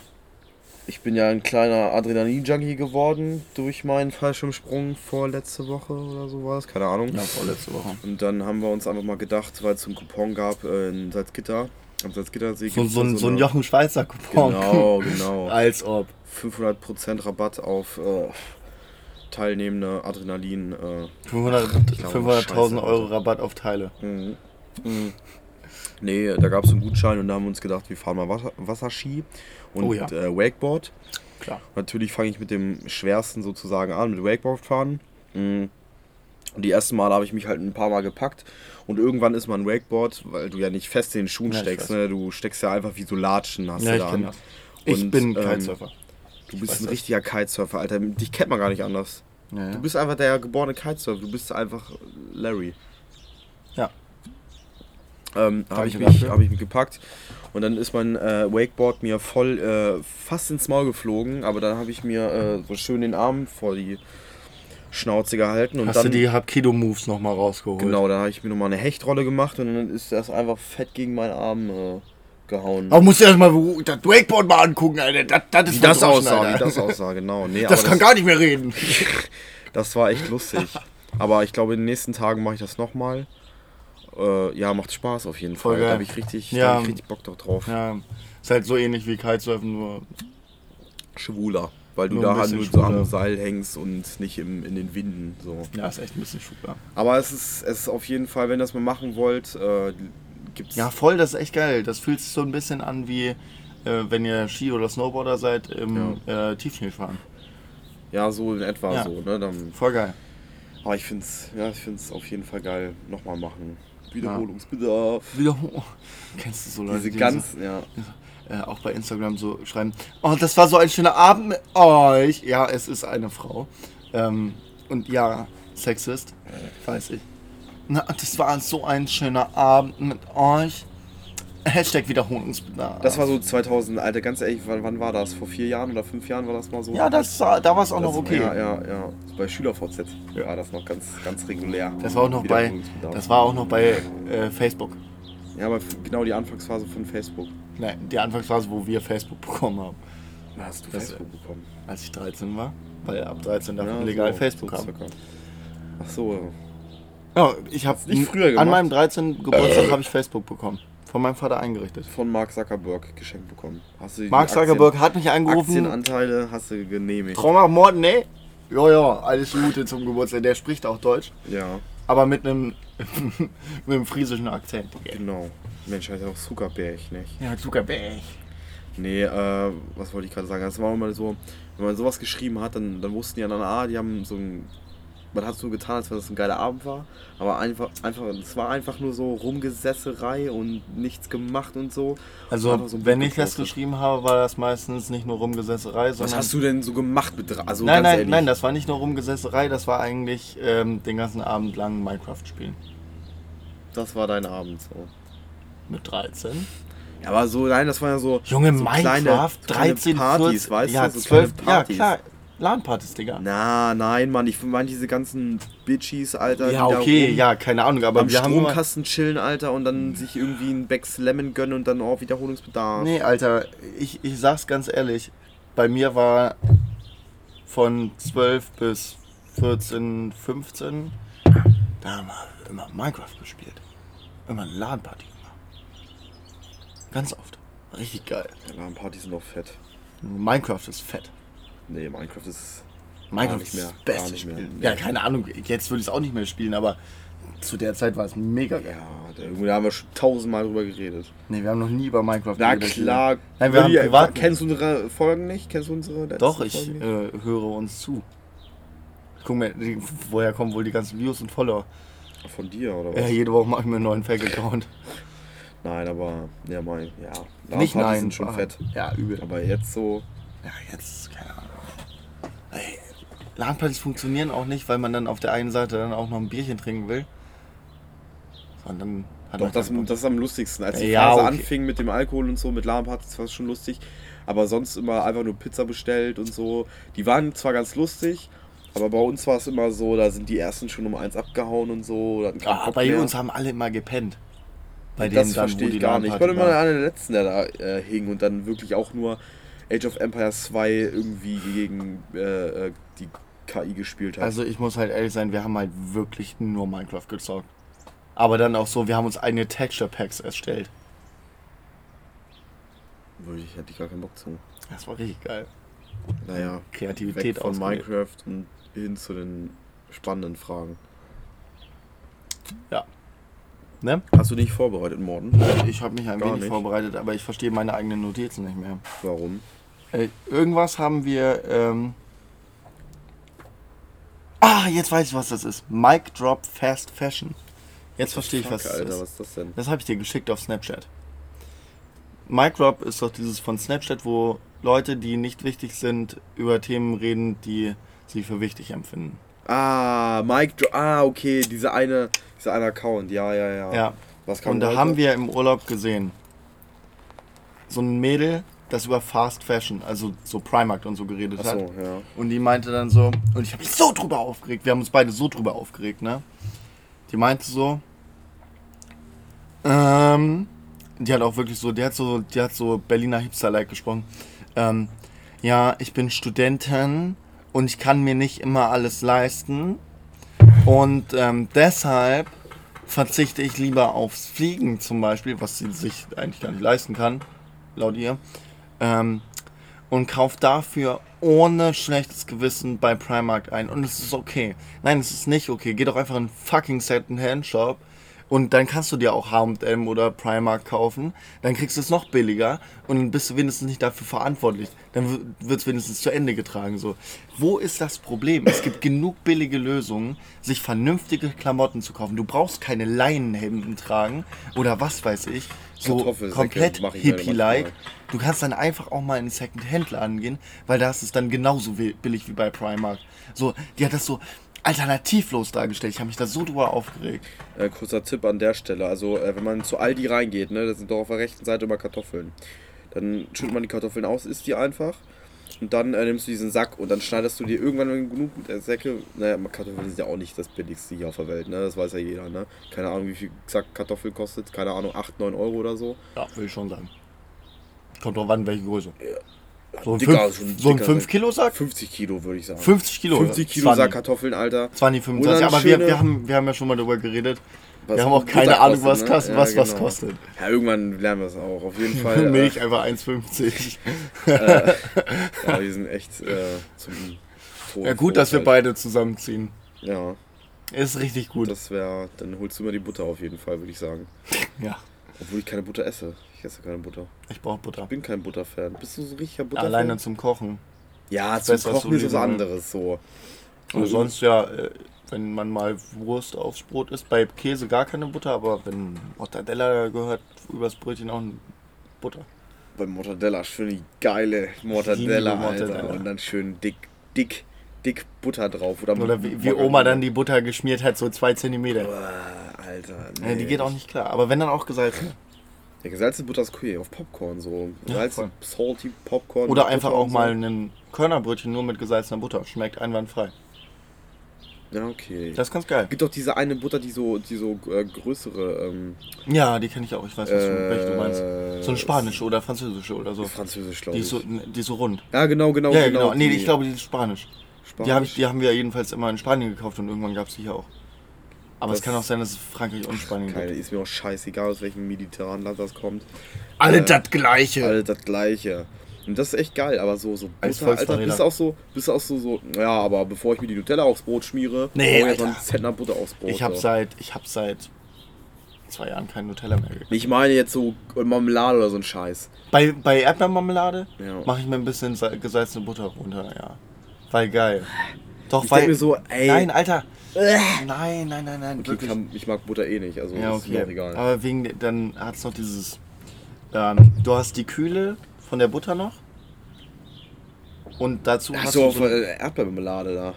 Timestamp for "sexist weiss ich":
125.74-127.22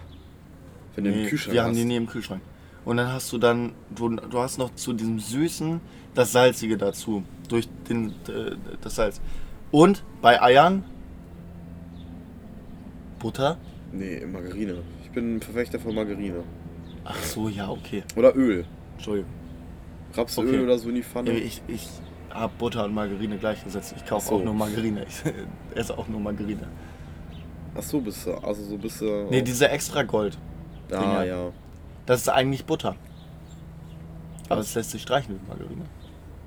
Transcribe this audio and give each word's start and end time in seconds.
Wenn 0.94 1.04
du 1.04 1.10
nee, 1.10 1.22
im 1.24 1.28
Kühlschrank 1.28 1.54
wir 1.54 1.62
haben 1.62 1.70
hast. 1.70 1.78
die 1.78 1.84
nie 1.84 1.96
im 1.96 2.06
Kühlschrank. 2.06 2.40
Und 2.86 2.96
dann 2.96 3.12
hast 3.12 3.30
du 3.32 3.38
dann. 3.38 3.72
Du, 3.94 4.08
du 4.08 4.38
hast 4.38 4.58
noch 4.58 4.74
zu 4.74 4.92
diesem 4.94 5.18
Süßen 5.18 5.80
das 6.14 6.32
Salzige 6.32 6.76
dazu. 6.78 7.22
Durch 7.48 7.68
den, 7.88 8.10
äh, 8.28 8.56
das 8.80 8.94
Salz. 8.96 9.20
Und 9.70 10.02
bei 10.22 10.40
Eiern. 10.40 10.82
Butter. 13.18 13.56
Nee, 13.92 14.24
Margarine. 14.26 14.78
Bin 15.16 15.36
ein 15.36 15.40
Verfechter 15.40 15.80
von 15.80 15.94
Margarine. 15.94 16.44
Ach 17.02 17.16
so, 17.22 17.48
ja, 17.48 17.70
okay. 17.70 18.02
Oder 18.16 18.36
Öl. 18.36 18.66
Entschuldigung. 18.96 19.30
Rapsöl 20.12 20.46
Okay. 20.46 20.60
oder 20.60 20.78
so 20.78 20.90
in 20.90 20.96
die 20.96 21.02
Pfanne. 21.02 21.30
Ich, 21.32 21.62
ich 21.68 21.88
habe 22.28 22.52
Butter 22.58 22.84
und 22.84 22.92
Margarine 22.94 23.38
gleichgesetzt. 23.38 23.94
Ich 23.96 24.04
kaufe 24.04 24.28
so. 24.28 24.34
auch 24.36 24.44
nur 24.44 24.52
Margarine. 24.52 25.06
Ich 25.08 25.22
esse 25.74 25.96
auch 25.96 26.06
nur 26.08 26.20
Margarine. 26.20 26.68
Ach 27.74 27.82
so, 27.82 27.98
bist 28.02 28.26
du. 28.26 28.32
Also 28.34 28.62
so 28.62 28.76
bist 28.76 29.00
du. 29.00 29.26
Nee, 29.30 29.40
diese 29.40 29.70
extra 29.70 30.02
Gold. 30.02 30.36
Ah, 30.92 31.00
Dinger. 31.00 31.24
ja. 31.24 31.52
Das 32.04 32.20
ist 32.20 32.28
eigentlich 32.28 32.66
Butter. 32.66 32.94
Aber 34.50 34.60
es 34.60 34.74
lässt 34.74 34.90
sich 34.90 35.00
streichen 35.00 35.32
mit 35.32 35.48
Margarine. 35.48 35.86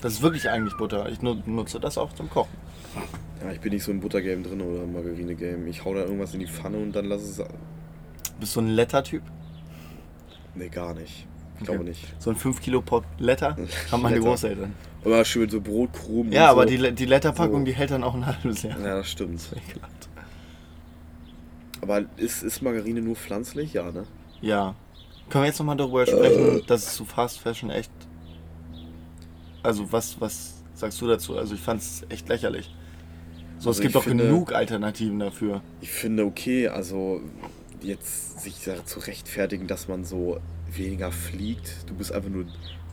Das 0.02 0.14
ist 0.14 0.22
wirklich 0.22 0.48
eigentlich 0.48 0.78
Butter. 0.78 1.10
Ich 1.10 1.24
nu- 1.24 1.42
nutze 1.48 1.80
das 1.80 1.98
auch 1.98 2.14
zum 2.14 2.30
Kochen. 2.30 2.56
Ja, 3.44 3.52
ich 3.52 3.60
bin 3.62 3.74
nicht 3.74 3.84
so 3.84 3.92
im 3.92 4.00
Buttergame 4.00 4.44
drin 4.44 4.62
oder 4.62 4.84
im 4.84 4.94
Margarine-Game. 4.94 5.66
Ich 5.68 5.84
hau 5.84 5.96
da 5.96 6.02
irgendwas 6.02 6.36
in 6.36 6.40
die 6.42 6.48
Pfanne 6.48 6.78
und 6.78 6.96
dann 6.96 7.06
lass 7.06 7.24
es. 7.24 7.42
Bist 8.40 8.56
du 8.56 8.62
ein 8.62 8.70
Letter-Typ? 8.70 9.24
Nee, 10.56 10.70
gar 10.70 10.94
nicht. 10.94 11.26
Ich 11.60 11.66
glaube 11.66 11.82
Okay. 11.82 11.90
nicht. 11.90 12.14
So 12.20 12.30
ein 12.30 12.36
5 12.36 12.62
Kilo 12.62 12.82
Pot 12.82 13.04
Letter 13.18 13.58
haben 13.92 14.02
meine 14.02 14.16
Letter. 14.18 14.30
Großeltern. 14.30 14.74
Aber 15.04 15.24
schön 15.26 15.44
mit 15.44 15.52
so 15.52 15.62
Brotkrumen. 15.62 16.32
Ja, 16.32 16.50
aber 16.50 16.64
so. 16.68 16.76
die, 16.78 16.92
die 16.94 17.06
Letterpackung, 17.06 17.60
So. 17.62 17.66
die 17.66 17.74
hält 17.76 17.92
dann 17.92 18.04
auch 18.04 18.16
ein 18.16 18.26
halbes 18.26 18.64
Jahr. 18.64 18.80
Ja, 18.80 18.96
das 18.98 19.10
stimmt. 19.12 19.42
Ekelhaft. 19.56 20.10
Aber 21.82 22.04
ist, 22.18 22.44
ist 22.44 22.62
Margarine 22.62 23.02
nur 23.02 23.16
pflanzlich? 23.16 23.74
Ja, 23.74 23.92
ne? 23.92 24.06
Ja. 24.42 24.76
Können 25.30 25.44
wir 25.44 25.48
jetzt 25.48 25.60
nochmal 25.60 25.78
darüber 25.78 26.04
Äh. 26.04 26.08
sprechen, 26.08 26.62
dass 26.68 26.88
es 26.88 26.96
zu 26.96 27.06
Fast 27.06 27.40
Fashion 27.40 27.70
echt. 27.70 27.92
Also, 29.64 29.92
was, 29.92 30.20
was 30.20 30.56
sagst 30.74 31.00
du 31.02 31.08
dazu? 31.08 31.38
Also, 31.38 31.56
ich 31.56 31.62
fand 31.62 31.82
es 31.82 32.04
echt 32.10 32.28
lächerlich. 32.30 32.74
So, 33.60 33.70
Also 33.70 33.72
es 33.72 33.82
gibt 33.82 33.96
doch 33.96 34.04
finde- 34.04 34.26
genug 34.26 34.54
Alternativen 34.54 35.20
dafür. 35.20 35.62
Ich 35.82 35.92
finde 35.92 36.26
okay, 36.26 36.68
also 36.70 37.22
jetzt 37.82 38.42
sich 38.42 38.56
zu 38.86 39.00
rechtfertigen, 39.00 39.68
dass 39.68 39.88
man 39.88 40.04
so 40.04 40.40
weniger 40.72 41.12
fliegt. 41.12 41.76
Du 41.88 41.94
bist 41.94 42.12
einfach 42.12 42.30
nur. 42.30 42.44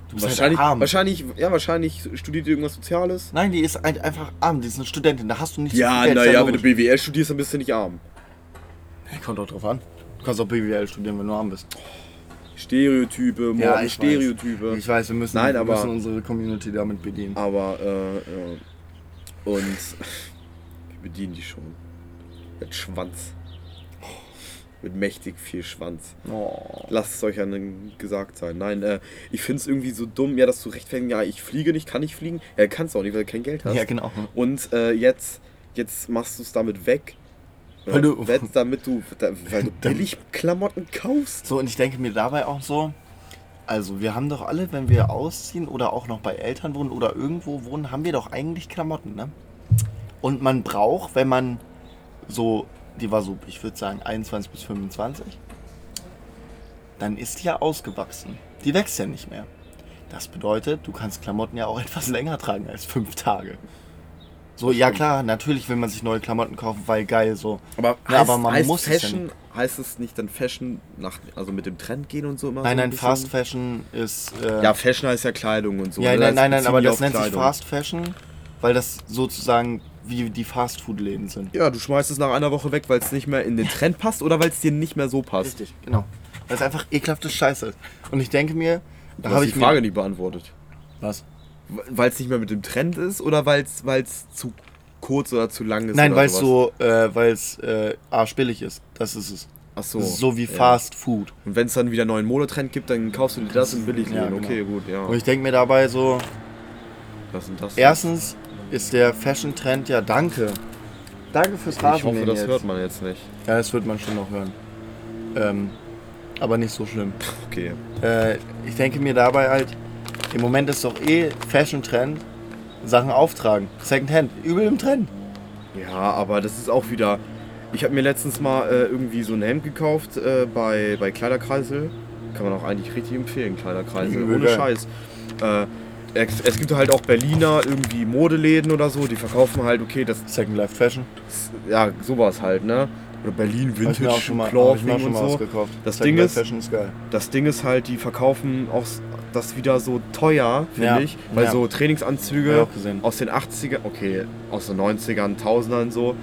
Du 0.08 0.14
bist 0.14 0.24
wahrscheinlich, 0.26 0.58
halt 0.60 0.68
arm. 0.70 0.80
wahrscheinlich, 0.80 1.24
ja, 1.36 1.50
wahrscheinlich 1.50 2.08
studiert 2.14 2.46
irgendwas 2.46 2.74
Soziales. 2.74 3.32
Nein, 3.32 3.50
die 3.50 3.60
ist 3.60 3.76
ein- 3.84 4.00
einfach 4.00 4.32
arm. 4.40 4.60
Die 4.60 4.68
ist 4.68 4.76
eine 4.76 4.86
Studentin. 4.86 5.28
Da 5.28 5.38
hast 5.40 5.56
du 5.56 5.62
nicht 5.62 5.74
so 5.74 5.80
Ja, 5.80 6.04
Geld. 6.04 6.14
naja, 6.16 6.40
ist 6.40 6.46
wenn 6.46 6.54
du. 6.54 6.60
BWL 6.62 6.96
studierst, 6.98 7.30
dann 7.30 7.36
bist 7.36 7.52
du 7.52 7.58
nicht 7.58 7.72
arm. 7.74 7.98
Hey, 9.06 9.18
kommt 9.20 9.38
doch 9.38 9.46
drauf 9.46 9.64
an. 9.64 9.80
Du 10.18 10.24
kannst 10.24 10.40
auch 10.40 10.46
BWL 10.46 10.86
studieren, 10.86 11.18
wenn 11.18 11.26
du 11.26 11.32
arm 11.32 11.50
bist. 11.50 11.66
Stereotype, 12.54 13.42
morgen 13.42 13.58
Ja, 13.58 13.82
ich 13.82 13.92
Stereotype. 13.94 14.76
Ich 14.78 14.88
weiß, 14.88 15.08
wir 15.10 15.16
müssen, 15.16 15.36
Nein, 15.36 15.54
wir 15.54 15.60
aber- 15.60 15.74
müssen 15.74 15.90
unsere 15.90 16.22
Community 16.22 16.72
damit 16.72 17.02
bedienen. 17.02 17.36
Aber, 17.36 17.78
äh, 17.80 18.14
ja. 18.14 18.56
Und 19.44 19.56
wir 20.90 21.00
bedienen 21.02 21.34
die 21.34 21.42
schon. 21.42 21.62
Mit 22.60 22.74
Schwanz. 22.74 23.32
Mit 24.82 24.94
mächtig 24.94 25.38
viel 25.38 25.62
Schwanz. 25.62 26.14
Oh. 26.30 26.84
Lasst 26.90 27.14
es 27.14 27.24
euch 27.24 27.40
an 27.40 27.92
gesagt 27.98 28.36
sein. 28.38 28.58
Nein, 28.58 28.82
äh, 28.82 29.00
ich 29.32 29.40
finde 29.40 29.60
es 29.60 29.66
irgendwie 29.66 29.90
so 29.90 30.04
dumm, 30.06 30.36
ja, 30.38 30.44
dass 30.46 30.62
du 30.62 30.68
rechtfertigen, 30.68 31.08
ja, 31.10 31.22
ich 31.22 31.42
fliege 31.42 31.72
nicht, 31.72 31.88
kann 31.88 32.02
ich 32.02 32.14
fliegen. 32.14 32.40
Ja, 32.56 32.66
kannst 32.66 32.94
du 32.94 32.98
auch 32.98 33.02
nicht, 33.02 33.14
weil 33.14 33.24
du 33.24 33.32
kein 33.32 33.42
Geld 33.42 33.64
hast. 33.64 33.74
Ja, 33.74 33.84
genau. 33.84 34.12
Und 34.34 34.72
äh, 34.72 34.92
jetzt, 34.92 35.40
jetzt 35.74 36.08
machst 36.08 36.38
du 36.38 36.42
es 36.42 36.52
damit 36.52 36.86
weg. 36.86 37.16
Weil 37.86 38.02
du- 38.02 38.26
Wett, 38.28 38.42
damit 38.52 38.86
du, 38.86 39.02
da, 39.18 39.30
weil 39.50 39.64
du 39.64 39.70
billig 39.80 40.18
Klamotten 40.32 40.86
kaufst. 40.92 41.46
So, 41.46 41.58
und 41.58 41.68
ich 41.68 41.76
denke 41.76 41.98
mir 41.98 42.12
dabei 42.12 42.44
auch 42.46 42.60
so, 42.60 42.92
also 43.66 44.00
wir 44.00 44.14
haben 44.14 44.28
doch 44.28 44.42
alle, 44.42 44.72
wenn 44.72 44.88
wir 44.88 45.10
ausziehen 45.10 45.66
oder 45.68 45.92
auch 45.92 46.06
noch 46.06 46.20
bei 46.20 46.34
Eltern 46.34 46.74
wohnen 46.74 46.90
oder 46.90 47.16
irgendwo 47.16 47.64
wohnen, 47.64 47.90
haben 47.90 48.04
wir 48.04 48.12
doch 48.12 48.30
eigentlich 48.30 48.68
Klamotten, 48.68 49.14
ne? 49.14 49.30
Und 50.20 50.42
man 50.42 50.62
braucht, 50.62 51.14
wenn 51.14 51.28
man 51.28 51.58
so, 52.28 52.66
die 53.00 53.10
war 53.10 53.22
so, 53.22 53.38
ich 53.46 53.62
würde 53.62 53.76
sagen 53.76 54.00
21 54.02 54.50
bis 54.50 54.62
25, 54.62 55.24
dann 56.98 57.16
ist 57.16 57.40
die 57.42 57.46
ja 57.46 57.60
ausgewachsen. 57.60 58.38
Die 58.64 58.74
wächst 58.74 58.98
ja 58.98 59.06
nicht 59.06 59.30
mehr. 59.30 59.46
Das 60.10 60.28
bedeutet, 60.28 60.80
du 60.86 60.92
kannst 60.92 61.22
Klamotten 61.22 61.56
ja 61.56 61.66
auch 61.66 61.80
etwas 61.86 62.08
länger 62.08 62.38
tragen 62.38 62.68
als 62.68 62.84
fünf 62.84 63.14
Tage. 63.14 63.58
So, 64.58 64.72
ja 64.72 64.90
klar, 64.90 65.22
natürlich 65.22 65.68
will 65.68 65.76
man 65.76 65.90
sich 65.90 66.02
neue 66.02 66.18
Klamotten 66.18 66.56
kaufen, 66.56 66.82
weil 66.86 67.04
geil 67.04 67.36
so. 67.36 67.60
Aber, 67.76 67.98
Ja, 68.08 68.20
heißt, 68.20 68.20
aber 68.30 68.38
man 68.38 68.54
heißt 68.54 68.66
muss 68.66 68.86
es 68.86 68.86
ja 68.86 68.92
Fashion, 69.00 69.30
heißt 69.54 69.78
es 69.78 69.98
nicht 69.98 70.16
dann 70.18 70.30
Fashion 70.30 70.80
nach, 70.96 71.18
also 71.34 71.52
mit 71.52 71.66
dem 71.66 71.76
Trend 71.76 72.08
gehen 72.08 72.24
und 72.24 72.40
so 72.40 72.48
immer? 72.48 72.62
Nein, 72.62 72.64
so 72.64 72.70
ein 72.70 72.76
nein, 72.78 72.90
bisschen? 72.90 73.06
Fast 73.06 73.28
Fashion 73.28 73.84
ist. 73.92 74.32
Äh, 74.42 74.62
Ja, 74.62 74.72
Fashion 74.72 75.10
heißt 75.10 75.24
ja 75.24 75.32
Kleidung 75.32 75.80
und 75.80 75.92
so. 75.92 76.00
ja, 76.00 76.12
ne? 76.12 76.18
nein, 76.20 76.34
nein, 76.34 76.50
nein, 76.52 76.66
aber 76.66 76.80
das 76.80 77.00
nennt 77.00 77.12
sich 77.12 77.20
Kleidung. 77.20 77.42
Fast 77.42 77.64
Fashion, 77.64 78.14
weil 78.62 78.72
das 78.72 78.96
sozusagen 79.06 79.82
wie 80.08 80.30
die 80.30 80.44
Fastfood-Läden 80.44 81.28
sind. 81.28 81.54
Ja, 81.54 81.70
du 81.70 81.78
schmeißt 81.78 82.10
es 82.10 82.18
nach 82.18 82.32
einer 82.32 82.50
Woche 82.50 82.72
weg, 82.72 82.84
weil 82.88 82.98
es 82.98 83.12
nicht 83.12 83.26
mehr 83.26 83.44
in 83.44 83.56
den 83.56 83.68
Trend 83.68 83.98
passt 83.98 84.22
oder 84.22 84.40
weil 84.40 84.48
es 84.50 84.60
dir 84.60 84.72
nicht 84.72 84.96
mehr 84.96 85.08
so 85.08 85.22
passt. 85.22 85.60
Richtig, 85.60 85.74
genau. 85.84 86.04
Weil 86.48 86.56
es 86.56 86.62
einfach 86.62 86.86
ekelhafte 86.90 87.28
Scheiße 87.28 87.66
ist. 87.66 87.78
Und 88.10 88.20
ich 88.20 88.30
denke 88.30 88.54
mir, 88.54 88.80
da 89.18 89.30
habe 89.30 89.44
ich 89.46 89.52
die 89.52 89.58
Frage 89.58 89.76
mir. 89.76 89.82
nicht 89.82 89.94
beantwortet. 89.94 90.52
Was? 91.00 91.24
Weil 91.68 92.10
es 92.10 92.18
nicht 92.18 92.28
mehr 92.28 92.38
mit 92.38 92.50
dem 92.50 92.62
Trend 92.62 92.96
ist 92.96 93.20
oder 93.20 93.44
weil 93.46 93.64
es 93.64 94.30
zu 94.30 94.52
kurz 95.00 95.32
oder 95.32 95.48
zu 95.48 95.64
lang 95.64 95.88
ist? 95.88 95.96
Nein, 95.96 96.14
weil 96.14 96.26
es 96.26 96.36
so, 96.38 96.72
äh, 96.78 97.14
weil 97.14 97.32
es 97.32 97.58
äh, 97.58 97.96
arschbillig 98.10 98.62
ist. 98.62 98.82
Das 98.94 99.16
ist 99.16 99.30
es. 99.30 99.48
Ach 99.74 99.82
so. 99.82 100.00
So 100.00 100.36
wie 100.36 100.44
ja. 100.44 100.50
Fast 100.50 100.94
Food. 100.94 101.32
Und 101.44 101.54
wenn 101.56 101.66
es 101.66 101.74
dann 101.74 101.90
wieder 101.90 102.02
einen 102.02 102.08
neuen 102.08 102.26
Modetrend 102.26 102.72
gibt, 102.72 102.88
dann 102.90 103.12
kaufst 103.12 103.36
du 103.36 103.42
dir 103.42 103.52
das 103.52 103.74
in 103.74 103.84
Billigläden. 103.84 104.22
Ja, 104.22 104.28
genau. 104.28 104.38
Okay, 104.44 104.64
gut, 104.64 104.88
ja. 104.88 105.02
Und 105.02 105.16
ich 105.16 105.22
denke 105.22 105.42
mir 105.42 105.52
dabei 105.52 105.88
so, 105.88 106.18
Das 107.32 107.48
und 107.48 107.60
das. 107.60 107.76
erstens 107.76 108.36
ist 108.70 108.92
der 108.92 109.14
Fashion-Trend 109.14 109.88
ja 109.88 110.00
danke. 110.00 110.52
Danke 111.32 111.56
fürs 111.58 111.76
ich 111.76 111.82
hoffe, 111.82 111.94
Rasenmähen 111.94 112.26
das 112.26 112.38
jetzt. 112.40 112.48
hört 112.48 112.64
man 112.64 112.80
jetzt 112.80 113.02
nicht. 113.02 113.20
Ja, 113.46 113.56
das 113.58 113.72
wird 113.72 113.86
man 113.86 113.98
schon 113.98 114.14
noch 114.14 114.30
hören. 114.30 114.52
Ähm, 115.36 115.70
aber 116.40 116.58
nicht 116.58 116.72
so 116.72 116.86
schlimm. 116.86 117.12
Okay. 117.48 117.72
Äh, 118.02 118.36
ich 118.66 118.76
denke 118.76 118.98
mir 119.00 119.14
dabei 119.14 119.48
halt, 119.48 119.68
im 120.34 120.40
Moment 120.40 120.68
ist 120.70 120.84
doch 120.84 121.00
eh 121.00 121.30
Fashion-Trend, 121.48 122.20
Sachen 122.84 123.10
auftragen. 123.10 123.68
Secondhand, 123.82 124.30
übel 124.44 124.66
im 124.66 124.78
Trend. 124.78 125.08
Ja, 125.80 125.92
aber 125.92 126.40
das 126.40 126.58
ist 126.58 126.70
auch 126.70 126.90
wieder. 126.90 127.18
Ich 127.72 127.84
habe 127.84 127.94
mir 127.94 128.00
letztens 128.00 128.40
mal 128.40 128.68
äh, 128.68 128.84
irgendwie 128.84 129.22
so 129.22 129.34
ein 129.34 129.42
Hemd 129.42 129.64
gekauft 129.64 130.16
äh, 130.16 130.46
bei, 130.52 130.96
bei 130.98 131.10
Kleiderkreisel. 131.10 131.90
Kann 132.34 132.44
man 132.44 132.52
auch 132.54 132.64
eigentlich 132.64 132.94
richtig 132.94 133.16
empfehlen, 133.16 133.56
Kleiderkreisel. 133.56 134.22
Übel 134.22 134.36
Ohne. 134.36 134.48
Scheiß. 134.48 134.86
Äh, 135.42 135.66
es, 136.16 136.58
gibt 136.58 136.72
halt 136.72 136.90
auch 136.92 137.00
Berliner 137.00 137.60
irgendwie 137.64 138.04
Modeläden 138.04 138.72
oder 138.72 138.90
so, 138.90 139.06
die 139.06 139.16
verkaufen 139.16 139.62
halt, 139.64 139.80
okay, 139.82 140.04
das 140.04 140.22
Second 140.26 140.56
Life 140.56 140.74
Fashion. 140.74 141.04
ja, 141.68 141.90
sowas 142.02 142.40
halt, 142.42 142.64
ne? 142.64 142.88
Oder 143.22 143.32
Berlin 143.32 143.68
mir 143.68 143.72
auch 143.72 143.78
Vintage 143.80 144.20
schon 144.20 144.36
mal, 144.36 144.44
mir 144.52 144.58
auch 144.60 144.76
Clothing 144.76 144.98
schon 144.98 145.06
und 145.06 145.12
mal 145.12 145.18
so. 145.20 145.24
ausgekauft. 145.34 145.72
Das 145.84 145.96
Second 145.98 146.06
Ding 146.08 146.16
Life 146.16 146.26
ist- 146.26 146.34
Fashion 146.38 146.58
ist 146.58 146.70
geil. 146.70 146.88
Das 147.10 147.30
Ding 147.30 147.46
ist 147.46 147.64
halt, 147.64 147.88
die 147.88 147.96
verkaufen 147.96 148.68
auch 148.72 148.84
das 149.32 149.56
wieder 149.56 149.80
so 149.80 150.00
teuer, 150.12 150.66
finde 150.72 150.86
Ja, 150.88 150.98
ich. 151.00 151.16
Weil 151.34 151.44
ja. 151.44 151.50
so 151.50 151.66
Trainingsanzüge 151.66 152.66
aus 153.02 153.16
den 153.18 153.28
80er, 153.30 153.78
okay, 153.84 154.24
aus 154.50 154.68
den 154.68 154.78
90ern, 154.80 155.36
1000ern 155.36 155.90
so, 155.90 156.14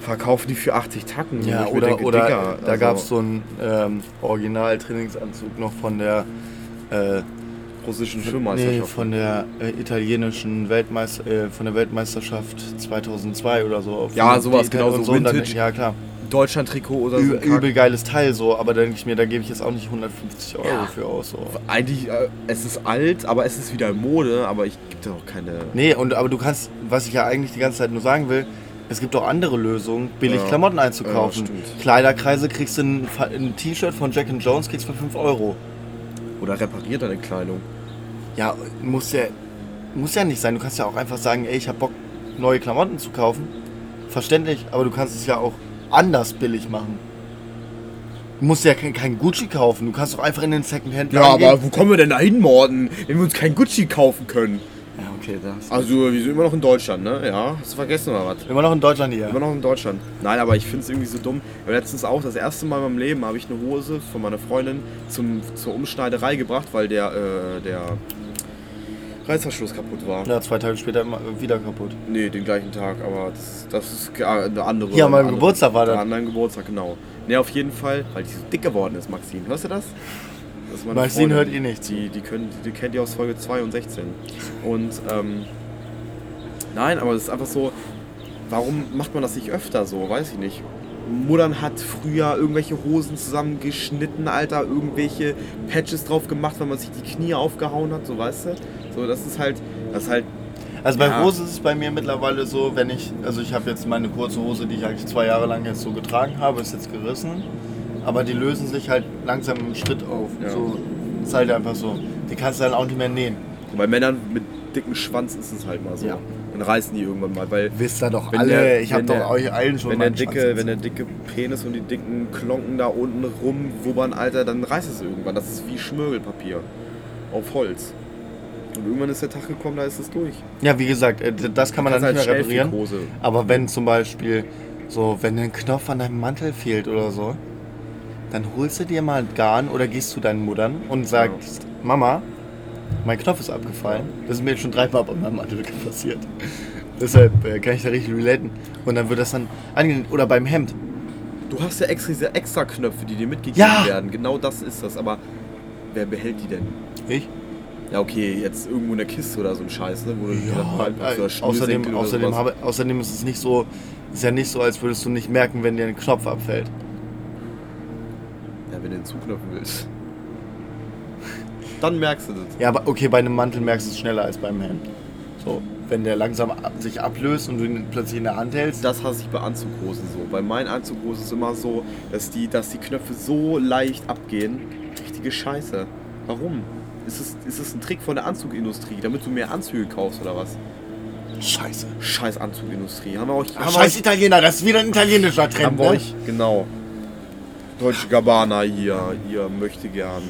verkaufen 0.00 0.46
die 0.48 0.54
für 0.54 0.74
80 0.74 1.04
Tacken. 1.06 1.42
Ja, 1.46 1.66
oder, 1.66 1.88
denke, 1.88 2.04
oder 2.04 2.22
Digga, 2.26 2.58
da 2.60 2.66
also, 2.72 2.80
gab 2.80 2.96
es 2.96 3.08
so 3.08 3.18
einen 3.18 3.42
ähm, 3.60 4.00
Original-Trainingsanzug 4.22 5.58
noch 5.58 5.72
von 5.72 5.98
der 5.98 6.24
äh, 6.90 7.22
russischen 7.86 8.20
nee, 8.22 8.28
Schwimmmeisterschaft. 8.30 8.90
von 8.90 9.10
der 9.10 9.44
äh, 9.60 9.70
italienischen 9.70 10.68
Weltmeister 10.68 11.26
äh, 11.26 11.50
von 11.50 11.66
der 11.66 11.74
Weltmeisterschaft 11.74 12.56
2002 12.80 13.64
oder 13.64 13.82
so. 13.82 14.10
Ja, 14.14 14.40
sowas, 14.40 14.70
genau, 14.70 14.90
so 14.90 15.12
und 15.12 15.24
dann- 15.24 15.34
Vintage. 15.34 15.54
Ja, 15.56 15.70
klar. 15.70 15.94
Deutschland-Trikot 16.28 16.94
oder 16.96 17.18
so. 17.20 17.34
Übel, 17.36 17.72
geiles 17.72 18.02
Teil 18.02 18.34
so, 18.34 18.58
aber 18.58 18.74
denke 18.74 18.96
ich 18.96 19.06
mir, 19.06 19.14
da 19.14 19.26
gebe 19.26 19.42
ich 19.44 19.48
jetzt 19.48 19.62
auch 19.62 19.70
nicht 19.70 19.86
150 19.86 20.58
Euro 20.58 20.66
Ja. 20.66 20.86
für 20.92 21.06
aus. 21.06 21.30
So. 21.30 21.38
Eigentlich, 21.68 22.08
äh, 22.08 22.28
es 22.48 22.64
ist 22.64 22.80
alt, 22.84 23.24
aber 23.26 23.46
es 23.46 23.56
ist 23.58 23.72
wieder 23.72 23.92
Mode, 23.92 24.46
aber 24.48 24.66
ich 24.66 24.76
gebe 24.90 25.02
da 25.04 25.10
auch 25.12 25.24
keine. 25.26 25.52
Nee, 25.72 25.94
und 25.94 26.14
aber 26.14 26.28
du 26.28 26.36
kannst, 26.36 26.70
was 26.88 27.06
ich 27.06 27.12
ja 27.12 27.24
eigentlich 27.26 27.52
die 27.52 27.60
ganze 27.60 27.78
Zeit 27.78 27.92
nur 27.92 28.00
sagen 28.02 28.28
will, 28.28 28.44
es 28.88 28.98
gibt 29.00 29.14
auch 29.14 29.26
andere 29.26 29.56
Lösungen, 29.56 30.10
billig 30.18 30.40
Ja. 30.40 30.48
Klamotten 30.48 30.80
einzukaufen. 30.80 31.44
Ja. 31.44 31.82
Kleiderkreise 31.82 32.48
kriegst 32.48 32.76
du 32.78 32.82
ein, 32.82 33.08
ein 33.32 33.54
T-Shirt 33.56 33.94
von 33.94 34.10
Jack 34.10 34.28
and 34.28 34.42
Jones 34.42 34.68
kriegst 34.68 34.86
für 34.86 34.94
5 34.94 35.14
Euro. 35.14 35.54
Oder 36.40 36.58
repariert 36.60 37.02
deine 37.02 37.16
Kleidung. 37.18 37.60
Ja, 38.36 38.54
muss 38.82 39.12
ja, 39.12 39.22
muss 39.94 40.14
ja 40.14 40.24
nicht 40.24 40.40
sein. 40.40 40.54
Du 40.54 40.60
kannst 40.60 40.78
ja 40.78 40.84
auch 40.84 40.96
einfach 40.96 41.16
sagen, 41.16 41.46
ey, 41.46 41.56
ich 41.56 41.68
hab 41.68 41.78
Bock, 41.78 41.92
neue 42.38 42.60
Klamotten 42.60 42.98
zu 42.98 43.10
kaufen. 43.10 43.48
Verständlich, 44.08 44.66
aber 44.70 44.84
du 44.84 44.90
kannst 44.90 45.16
es 45.16 45.26
ja 45.26 45.38
auch 45.38 45.54
anders 45.90 46.32
billig 46.32 46.68
machen. 46.68 46.98
Du 48.40 48.44
musst 48.46 48.64
ja 48.64 48.74
kein, 48.74 48.92
kein 48.92 49.18
Gucci 49.18 49.46
kaufen. 49.46 49.86
Du 49.86 49.92
kannst 49.92 50.14
doch 50.14 50.18
einfach 50.18 50.42
in 50.42 50.50
den 50.50 50.62
Secondhand 50.62 51.12
Ja, 51.12 51.22
aber 51.22 51.62
wo 51.62 51.68
kommen 51.70 51.90
wir 51.90 51.96
denn 51.96 52.10
da 52.10 52.18
hin, 52.18 52.40
Morden, 52.40 52.90
wenn 53.06 53.16
wir 53.16 53.24
uns 53.24 53.32
kein 53.32 53.54
Gucci 53.54 53.86
kaufen 53.86 54.26
können? 54.26 54.60
Ja, 54.98 55.04
okay, 55.18 55.38
das. 55.42 55.70
Also, 55.70 56.12
wir 56.12 56.20
sind 56.20 56.32
immer 56.32 56.44
noch 56.44 56.52
in 56.52 56.60
Deutschland, 56.60 57.02
ne? 57.02 57.22
Ja, 57.26 57.56
hast 57.58 57.72
du 57.72 57.76
vergessen 57.76 58.10
oder 58.10 58.26
was? 58.26 58.36
Immer 58.48 58.62
noch 58.62 58.72
in 58.72 58.80
Deutschland 58.80 59.12
hier. 59.12 59.28
Immer 59.28 59.40
noch 59.40 59.52
in 59.52 59.60
Deutschland. 59.62 60.00
Nein, 60.22 60.38
aber 60.38 60.56
ich 60.56 60.64
finde 60.64 60.80
es 60.80 60.88
irgendwie 60.88 61.06
so 61.06 61.18
dumm. 61.18 61.40
Letztens 61.66 62.04
auch 62.04 62.22
das 62.22 62.36
erste 62.36 62.66
Mal 62.66 62.78
in 62.78 62.82
meinem 62.84 62.98
Leben 62.98 63.24
habe 63.24 63.36
ich 63.36 63.46
eine 63.50 63.58
Hose 63.60 64.00
von 64.12 64.22
meiner 64.22 64.38
Freundin 64.38 64.80
zum, 65.08 65.40
zur 65.54 65.74
Umschneiderei 65.74 66.36
gebracht, 66.36 66.68
weil 66.72 66.88
der, 66.88 67.12
äh, 67.12 67.60
der 67.62 67.98
Reißverschluss 69.28 69.74
kaputt 69.74 70.06
war. 70.06 70.26
Ja, 70.26 70.40
zwei 70.40 70.58
Tage 70.58 70.76
später 70.76 71.04
wieder 71.40 71.58
kaputt. 71.58 71.90
Nee, 72.08 72.28
den 72.28 72.44
gleichen 72.44 72.70
Tag, 72.72 72.96
aber 73.04 73.30
das, 73.30 73.66
das 73.70 73.92
ist 73.92 74.14
ge- 74.14 74.24
eine 74.24 74.62
andere. 74.62 74.90
Eine 74.92 75.04
andere- 75.04 75.34
Geburtstag 75.34 75.74
war 75.74 75.86
das. 75.86 75.98
An 75.98 76.10
deinem 76.10 76.26
Geburtstag, 76.26 76.66
genau. 76.66 76.96
Ne, 77.26 77.36
auf 77.38 77.48
jeden 77.50 77.72
Fall, 77.72 78.04
weil 78.14 78.22
die 78.22 78.30
so 78.32 78.38
dick 78.52 78.62
geworden 78.62 78.94
ist, 78.96 79.10
Maxine. 79.10 79.42
Hörst 79.48 79.64
du 79.64 79.68
das? 79.68 79.84
das 80.70 80.84
Maxine 80.84 81.08
Freundin. 81.10 81.36
hört 81.36 81.48
eh 81.52 81.60
nicht 81.60 81.84
zu. 81.84 81.92
Die, 81.94 82.08
die, 82.08 82.20
können, 82.20 82.48
die 82.64 82.70
kennt 82.70 82.94
ihr 82.94 83.02
aus 83.02 83.14
Folge 83.14 83.36
2 83.36 83.62
und 83.62 83.72
16. 83.72 84.04
Und, 84.64 84.90
ähm, 85.12 85.44
nein, 86.74 86.98
aber 86.98 87.12
es 87.12 87.24
ist 87.24 87.30
einfach 87.30 87.46
so, 87.46 87.72
warum 88.50 88.84
macht 88.96 89.12
man 89.14 89.22
das 89.22 89.34
nicht 89.34 89.50
öfter 89.50 89.86
so? 89.86 90.08
Weiß 90.08 90.32
ich 90.32 90.38
nicht. 90.38 90.62
Muttern 91.06 91.60
hat 91.62 91.78
früher 91.80 92.36
irgendwelche 92.36 92.76
Hosen 92.84 93.16
zusammengeschnitten, 93.16 94.28
Alter, 94.28 94.62
irgendwelche 94.62 95.34
Patches 95.68 96.04
drauf 96.04 96.28
gemacht, 96.28 96.56
wenn 96.58 96.68
man 96.68 96.78
sich 96.78 96.90
die 96.90 97.02
Knie 97.08 97.34
aufgehauen 97.34 97.92
hat, 97.92 98.06
so 98.06 98.18
weißt 98.18 98.46
du? 98.46 98.54
So, 98.94 99.06
das 99.06 99.26
ist 99.26 99.38
halt, 99.38 99.56
das 99.92 100.04
ist 100.04 100.10
halt, 100.10 100.24
Also 100.84 100.98
bei 100.98 101.08
Ja. 101.08 101.22
Hose 101.24 101.42
ist 101.42 101.50
es 101.50 101.60
bei 101.60 101.74
mir 101.74 101.90
mittlerweile 101.90 102.46
so, 102.46 102.72
wenn 102.74 102.90
ich, 102.90 103.12
also 103.24 103.40
ich 103.40 103.52
habe 103.52 103.68
jetzt 103.70 103.86
meine 103.88 104.08
kurze 104.08 104.40
Hose, 104.40 104.66
die 104.66 104.76
ich 104.76 104.84
eigentlich 104.86 105.06
zwei 105.06 105.26
Jahre 105.26 105.46
lang 105.46 105.64
jetzt 105.64 105.80
so 105.80 105.90
getragen 105.90 106.38
habe, 106.38 106.60
ist 106.60 106.72
jetzt 106.72 106.92
gerissen. 106.92 107.42
Aber 108.04 108.22
die 108.22 108.32
lösen 108.34 108.68
sich 108.68 108.88
halt 108.88 109.04
langsam 109.24 109.56
im 109.58 109.74
Schritt 109.74 110.04
auf. 110.04 110.30
Ja. 110.40 110.50
So, 110.50 110.78
ist 111.24 111.34
halt 111.34 111.50
einfach 111.50 111.74
so. 111.74 111.98
Die 112.30 112.36
kannst 112.36 112.60
du 112.60 112.64
dann 112.64 112.74
auch 112.74 112.84
nicht 112.84 112.96
mehr 112.98 113.08
nähen. 113.08 113.36
bei 113.76 113.86
Männern 113.88 114.18
mit 114.32 114.44
dicken 114.76 114.94
Schwanz 114.94 115.34
ist 115.34 115.52
es 115.52 115.66
halt 115.66 115.84
mal 115.84 115.96
so. 115.96 116.06
Ja. 116.06 116.18
Dann 116.58 116.66
reißen 116.66 116.94
die 116.94 117.02
irgendwann 117.02 117.34
mal, 117.34 117.50
weil 117.50 117.70
Wisst 117.76 118.02
ihr 118.02 118.10
doch 118.10 118.32
alle, 118.32 118.48
der- 118.48 118.80
ich 118.80 118.94
wenn 118.94 119.06
doch 119.06 119.30
euch 119.30 119.52
allen 119.52 119.78
schon 119.78 119.90
wenn 119.92 119.98
der, 119.98 120.10
dicke, 120.10 120.56
wenn 120.56 120.66
der 120.66 120.76
dicke 120.76 121.04
Penis 121.34 121.64
und 121.64 121.74
die 121.74 121.80
dicken 121.80 122.28
Klonken 122.32 122.78
da 122.78 122.86
unten 122.86 123.24
rumwubbern, 123.42 124.12
Alter, 124.14 124.44
dann 124.44 124.64
reißt 124.64 124.90
es 124.90 125.02
irgendwann. 125.02 125.34
Das 125.34 125.44
ist 125.48 125.64
wie 125.68 125.78
Schmirgelpapier 125.78 126.60
auf 127.32 127.52
Holz. 127.52 127.92
Und 128.76 128.86
irgendwann 128.86 129.10
ist 129.10 129.20
der 129.22 129.28
Tag 129.30 129.46
gekommen, 129.48 129.76
da 129.76 129.84
ist 129.84 129.98
es 129.98 130.08
durch. 130.10 130.34
Ja, 130.62 130.78
wie 130.78 130.86
gesagt, 130.86 131.20
äh, 131.20 131.32
das 131.32 131.72
kann 131.72 131.84
man 131.84 131.92
dann 131.92 132.02
nicht 132.02 132.14
mehr 132.14 132.26
halt 132.26 132.38
reparieren. 132.44 132.68
Schnellfickhose. 132.70 132.98
Aber 133.20 133.48
wenn 133.48 133.68
zum 133.68 133.84
Beispiel 133.84 134.44
so, 134.88 135.18
wenn 135.20 135.38
ein 135.38 135.52
Knopf 135.52 135.90
an 135.90 135.98
deinem 135.98 136.18
Mantel 136.20 136.52
fehlt 136.52 136.88
oder 136.88 137.10
so, 137.10 137.34
dann 138.32 138.44
holst 138.56 138.80
du 138.80 138.84
dir 138.84 139.02
mal 139.02 139.20
ein 139.20 139.28
Garn 139.34 139.68
oder 139.68 139.86
gehst 139.86 140.10
zu 140.10 140.20
deinen 140.20 140.44
Muttern 140.44 140.76
und 140.88 141.06
sagst, 141.06 141.66
Mama, 141.82 142.22
mein 143.06 143.18
Knopf 143.18 143.40
ist 143.40 143.50
abgefallen. 143.50 144.04
Das 144.26 144.38
ist 144.38 144.42
mir 144.44 144.50
jetzt 144.50 144.60
schon 144.62 144.72
dreimal 144.72 145.04
bei 145.04 145.14
meinem 145.14 145.36
Mantel 145.36 145.62
passiert. 145.84 146.18
Deshalb 147.00 147.44
äh, 147.44 147.58
kann 147.60 147.74
ich 147.74 147.82
da 147.82 147.90
richtig 147.90 148.14
relaten. 148.14 148.50
Und 148.84 148.94
dann 148.96 149.08
wird 149.08 149.18
das 149.20 149.30
dann 149.30 149.46
angelehnt. 149.74 150.06
Oder 150.10 150.26
beim 150.26 150.44
Hemd. 150.46 150.74
Du 151.48 151.60
hast 151.60 151.80
ja 151.80 151.86
extra 151.86 152.08
diese 152.08 152.34
extra 152.34 152.64
Knöpfe, 152.64 153.06
die 153.06 153.14
dir 153.14 153.26
mitgegeben 153.28 153.60
Ja! 153.60 153.86
werden. 153.86 154.10
Genau 154.10 154.38
das 154.38 154.62
ist 154.62 154.82
das. 154.82 154.96
Aber 154.96 155.18
wer 155.94 156.06
behält 156.06 156.36
die 156.42 156.48
denn? 156.48 156.62
Ich? 157.08 157.28
Ja, 157.92 158.00
okay, 158.00 158.40
jetzt 158.42 158.68
irgendwo 158.68 158.92
in 158.92 158.98
der 158.98 159.06
Kiste 159.06 159.38
oder 159.38 159.54
so 159.54 159.62
ein 159.62 159.70
Scheiß, 159.70 160.06
ne? 160.06 160.16
Wo 160.20 160.26
du 160.26 160.32
die 160.34 160.48
dann 160.48 160.58
Ja, 160.58 160.90
kannst, 161.18 161.40
äh, 161.40 161.44
außerdem, 161.44 161.94
außerdem, 161.94 162.34
habe, 162.34 162.54
außerdem 162.62 163.00
ist 163.00 163.14
es 163.14 163.24
nicht 163.24 163.38
so, 163.38 163.64
ist 164.12 164.24
ja 164.24 164.32
nicht 164.32 164.50
so, 164.50 164.60
als 164.60 164.82
würdest 164.82 165.04
du 165.04 165.10
nicht 165.10 165.30
merken, 165.30 165.62
wenn 165.62 165.76
dir 165.76 165.86
ein 165.86 165.94
Knopf 165.96 166.26
abfällt. 166.26 166.66
Ja, 168.72 168.78
wenn 168.82 168.90
du 168.90 168.96
den 168.96 169.04
zuknöpfen 169.04 169.46
willst. 169.52 169.88
Dann 171.86 171.98
merkst 172.00 172.28
du 172.28 172.32
das. 172.32 172.42
Ja, 172.58 172.68
aber 172.68 172.82
okay, 172.86 173.06
bei 173.08 173.18
einem 173.18 173.34
Mantel 173.34 173.60
merkst 173.60 173.86
du 173.86 173.90
es 173.92 173.98
schneller 173.98 174.22
als 174.24 174.38
beim 174.38 174.60
Hemd. 174.60 174.86
So, 175.44 175.62
wenn 175.88 176.02
der 176.02 176.16
langsam 176.16 176.50
sich 176.80 177.00
ablöst 177.00 177.48
und 177.48 177.58
du 177.58 177.64
ihn 177.64 177.86
plötzlich 177.92 178.18
in 178.18 178.24
der 178.24 178.36
Hand 178.36 178.54
hältst. 178.54 178.84
Das 178.84 179.04
hasse 179.04 179.20
ich 179.22 179.28
bei 179.28 179.38
Anzughosen 179.38 180.02
so. 180.12 180.26
Bei 180.30 180.42
meinen 180.42 180.66
Anzughosen 180.66 181.20
ist 181.20 181.26
es 181.26 181.32
immer 181.32 181.54
so, 181.54 181.84
dass 182.10 182.30
die, 182.30 182.48
dass 182.48 182.70
die 182.70 182.78
Knöpfe 182.78 183.14
so 183.14 183.58
leicht 183.58 184.08
abgehen. 184.10 184.60
Richtige 185.00 185.30
Scheiße. 185.30 185.86
Warum? 186.26 186.62
Ist 187.06 187.20
es, 187.20 187.36
ist 187.46 187.60
es 187.60 187.72
ein 187.74 187.80
Trick 187.80 188.02
von 188.02 188.16
der 188.16 188.26
Anzugindustrie, 188.26 188.96
damit 189.00 189.24
du 189.24 189.30
mehr 189.30 189.52
Anzüge 189.52 189.86
kaufst 189.86 190.20
oder 190.20 190.34
was? 190.34 190.56
Scheiße. 191.38 191.86
Scheiß 192.00 192.38
Anzugindustrie. 192.38 193.16
Haben 193.16 193.28
wir 193.28 193.34
euch. 193.36 193.56
Haben 193.56 193.70
Scheiß 193.70 193.92
euch, 193.94 193.98
Italiener, 194.00 194.40
das 194.40 194.56
ist 194.56 194.66
wieder 194.66 194.80
ein 194.80 194.88
italienischer 194.88 195.48
Trend. 195.48 195.66
haben 195.66 195.78
wir 195.78 195.84
Ne? 195.84 195.90
euch 195.90 196.14
genau. 196.26 196.66
Deutsche 197.78 198.08
Gabbana 198.08 198.62
hier, 198.62 199.14
ihr 199.30 199.48
möchte 199.48 199.88
gern. 199.88 200.22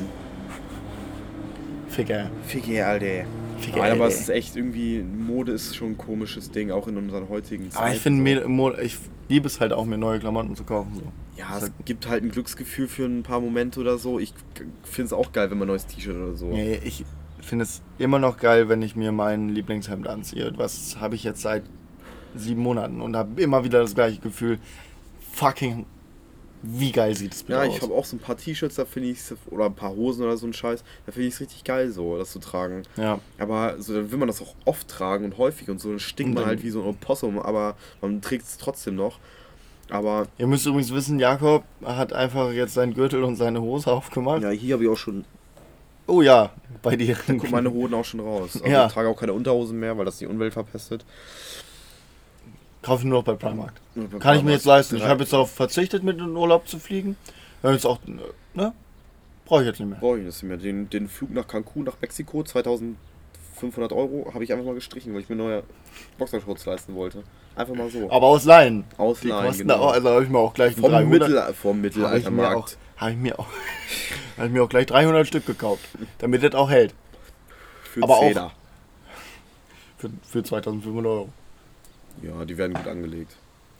Ficker. 1.97 2.31
Ficke, 2.47 2.87
Alter. 2.87 3.25
Ficker, 3.59 3.79
Nein, 3.79 3.93
aber 3.93 4.07
es 4.07 4.21
ist 4.21 4.29
echt 4.29 4.55
irgendwie, 4.55 5.03
Mode 5.03 5.53
ist 5.53 5.75
schon 5.75 5.93
ein 5.93 5.99
komisches 5.99 6.51
Ding, 6.51 6.71
auch 6.71 6.87
in 6.89 6.99
unseren 6.99 7.31
heutigen 7.31 7.71
Zeiten. 7.71 7.85
Aber 7.85 7.95
ich 7.95 8.01
finde, 8.03 8.45
so. 8.47 8.75
ich 8.75 8.99
liebe 9.31 9.47
es 9.47 9.61
halt 9.61 9.73
auch, 9.73 9.87
mir 9.87 9.97
neue 9.97 10.21
Klamotten 10.21 10.55
zu 10.55 10.65
kaufen. 10.65 10.93
So. 10.95 11.03
Ja, 11.39 11.57
es 11.57 11.73
gibt 11.87 12.07
halt 12.07 12.23
ein 12.23 12.31
Glücksgefühl 12.31 12.87
für 12.87 13.07
ein 13.07 13.23
paar 13.23 13.41
Momente 13.41 13.81
oder 13.81 13.97
so. 13.97 14.19
Ich 14.19 14.35
finde 14.83 15.07
es 15.07 15.13
auch 15.15 15.33
geil, 15.33 15.51
wenn 15.51 15.57
man 15.57 15.69
ein 15.69 15.73
neues 15.73 15.87
T-Shirt 15.87 16.17
oder 16.17 16.37
so. 16.37 16.47
Nee, 16.49 16.79
ich 16.85 17.07
finde 17.41 17.63
es 17.63 17.81
immer 17.99 18.19
noch 18.19 18.37
geil, 18.37 18.69
wenn 18.69 18.83
ich 18.83 18.95
mir 18.95 19.11
mein 19.11 19.49
Lieblingshemd 19.49 20.07
anziehe. 20.07 20.53
Was 20.57 20.99
habe 21.01 21.15
ich 21.15 21.25
jetzt 21.25 21.41
seit 21.41 21.63
sieben 22.35 22.61
Monaten 22.61 23.01
und 23.01 23.17
habe 23.17 23.41
immer 23.41 23.65
wieder 23.65 23.81
das 23.81 23.95
gleiche 23.95 24.21
Gefühl. 24.21 24.59
Fucking, 25.33 25.87
wie 26.69 26.93
geil 26.93 27.15
sieht 27.15 27.35
es 27.35 27.43
bitte 27.43 27.59
Ja, 27.59 27.65
ich 27.65 27.81
habe 27.81 27.95
auch 27.95 28.05
so 28.05 28.17
ein 28.17 28.21
paar 28.21 28.37
T-Shirts, 28.37 28.77
da 28.77 28.85
finde 28.85 29.11
ich 29.11 29.19
oder 29.51 29.67
ein 29.67 29.75
paar 29.75 29.91
Hosen 29.91 30.25
oder 30.25 30.37
so 30.37 30.47
ein 30.47 30.53
Scheiß. 30.53 30.83
Da 31.07 31.13
finde 31.13 31.29
ich 31.29 31.35
es 31.35 31.41
richtig 31.41 31.65
geil, 31.65 31.91
so 31.91 32.19
das 32.19 32.33
zu 32.33 32.39
tragen. 32.39 32.83
Ja. 32.97 33.21
Aber 33.39 33.77
so 33.79 33.95
dann 33.95 34.11
will 34.11 34.19
man 34.19 34.29
das 34.29 34.43
auch 34.43 34.55
oft 34.65 34.89
tragen 34.89 35.25
und 35.25 35.39
häufig 35.39 35.69
und 35.71 35.81
so. 35.81 35.91
Dann 35.91 35.99
stinkt 35.99 36.35
man 36.35 36.47
halt 36.47 36.63
wie 36.63 36.71
so 36.71 36.83
ein 36.83 36.89
Opossum, 36.89 37.39
aber 37.39 37.77
man 38.01 38.21
trägt 38.21 38.45
es 38.45 38.59
trotzdem 38.59 38.97
noch. 38.97 39.19
Aber. 39.91 40.27
Ihr 40.39 40.47
müsst 40.47 40.67
übrigens 40.67 40.93
wissen, 40.93 41.19
Jakob 41.19 41.65
hat 41.85 42.13
einfach 42.13 42.53
jetzt 42.53 42.75
seinen 42.75 42.95
Gürtel 42.95 43.23
und 43.23 43.37
seine 43.37 43.61
Hose 43.61 43.91
aufgemacht. 43.93 44.43
Ja, 44.43 44.51
hier 44.51 44.75
habe 44.75 44.85
ich 44.85 44.91
auch 44.91 44.97
schon. 44.97 45.25
Oh 46.09 46.23
ja, 46.23 46.51
bei 46.83 46.95
dir. 46.95 47.17
Da 47.27 47.35
kommen 47.35 47.51
meine 47.51 47.73
Hoden 47.73 47.95
auch 47.95 48.05
schon 48.05 48.21
raus. 48.21 48.51
Also 48.55 48.67
ja. 48.67 48.87
Ich 48.87 48.93
trage 48.93 49.09
auch 49.09 49.19
keine 49.19 49.33
Unterhosen 49.33 49.79
mehr, 49.79 49.97
weil 49.99 50.05
das 50.05 50.19
die 50.19 50.27
Umwelt 50.27 50.53
verpestet. 50.53 51.05
Kaufe 52.87 53.03
ich 53.03 53.09
nur 53.09 53.18
noch 53.18 53.25
bei 53.25 53.35
Primark. 53.35 53.72
Bei 53.96 54.03
Kann 54.03 54.11
Primark. 54.11 54.37
ich 54.37 54.42
mir 54.44 54.53
jetzt 54.53 54.64
leisten. 54.64 54.94
Ich 54.94 55.03
habe 55.03 55.25
jetzt 55.25 55.33
darauf 55.33 55.51
verzichtet, 55.51 56.05
mit 56.05 56.18
in 56.18 56.27
den 56.27 56.37
Urlaub 56.37 56.68
zu 56.68 56.79
fliegen. 56.79 57.16
Jetzt 57.64 57.85
auch, 57.85 57.99
ne? 58.55 58.72
Brauche 59.44 59.62
ich 59.62 59.66
jetzt 59.66 59.81
nicht 59.81 59.88
mehr. 59.88 59.99
Brauche 59.99 60.18
ich 60.18 60.25
jetzt 60.25 60.40
nicht 60.40 60.49
mehr. 60.49 60.57
Den, 60.57 60.88
den 60.88 61.09
Flug 61.09 61.33
nach 61.33 61.49
Cancun, 61.49 61.83
nach 61.83 61.96
Mexiko, 62.01 62.44
2500 62.44 63.92
Euro, 63.92 64.31
habe 64.33 64.44
ich 64.44 64.53
einfach 64.53 64.64
mal 64.64 64.77
gestrichen, 64.77 65.12
weil 65.14 65.22
ich 65.22 65.29
mir 65.29 65.35
neue 65.35 65.64
Boxershorts 66.16 66.64
leisten 66.64 66.94
wollte. 66.94 67.25
Einfach 67.57 67.75
mal 67.75 67.90
so. 67.90 68.09
Aber 68.09 68.27
aus 68.29 68.44
Laien. 68.44 68.85
Aus 68.99 69.25
Laien, 69.25 69.59
genau. 69.59 69.79
Auch, 69.79 69.92
also 69.92 70.09
habe 70.09 70.22
ich 70.22 70.31
mir 70.31 70.38
auch 70.38 70.55
gleich 70.55 70.75
vom, 70.75 70.85
300, 70.85 71.09
Mittel, 71.09 71.55
vom 71.55 71.81
Mittelaltermarkt. 71.81 72.79
Habe 72.99 73.11
ich, 73.11 73.16
mir 73.16 73.37
auch, 73.37 73.46
hab 74.38 74.46
ich 74.46 74.53
mir 74.53 74.62
auch 74.62 74.68
gleich 74.70 74.87
300 74.87 75.27
Stück 75.27 75.44
gekauft, 75.44 75.85
damit 76.18 76.44
das 76.44 76.55
auch 76.55 76.70
hält. 76.70 76.94
Für 77.83 78.05
Aber 78.05 78.20
Zähler. 78.20 78.46
auch 78.46 78.53
für, 79.99 80.11
für 80.22 80.42
2500 80.44 81.07
Euro. 81.07 81.29
Ja, 82.23 82.45
die 82.45 82.57
werden 82.57 82.75
gut 82.75 82.87
angelegt. 82.87 83.33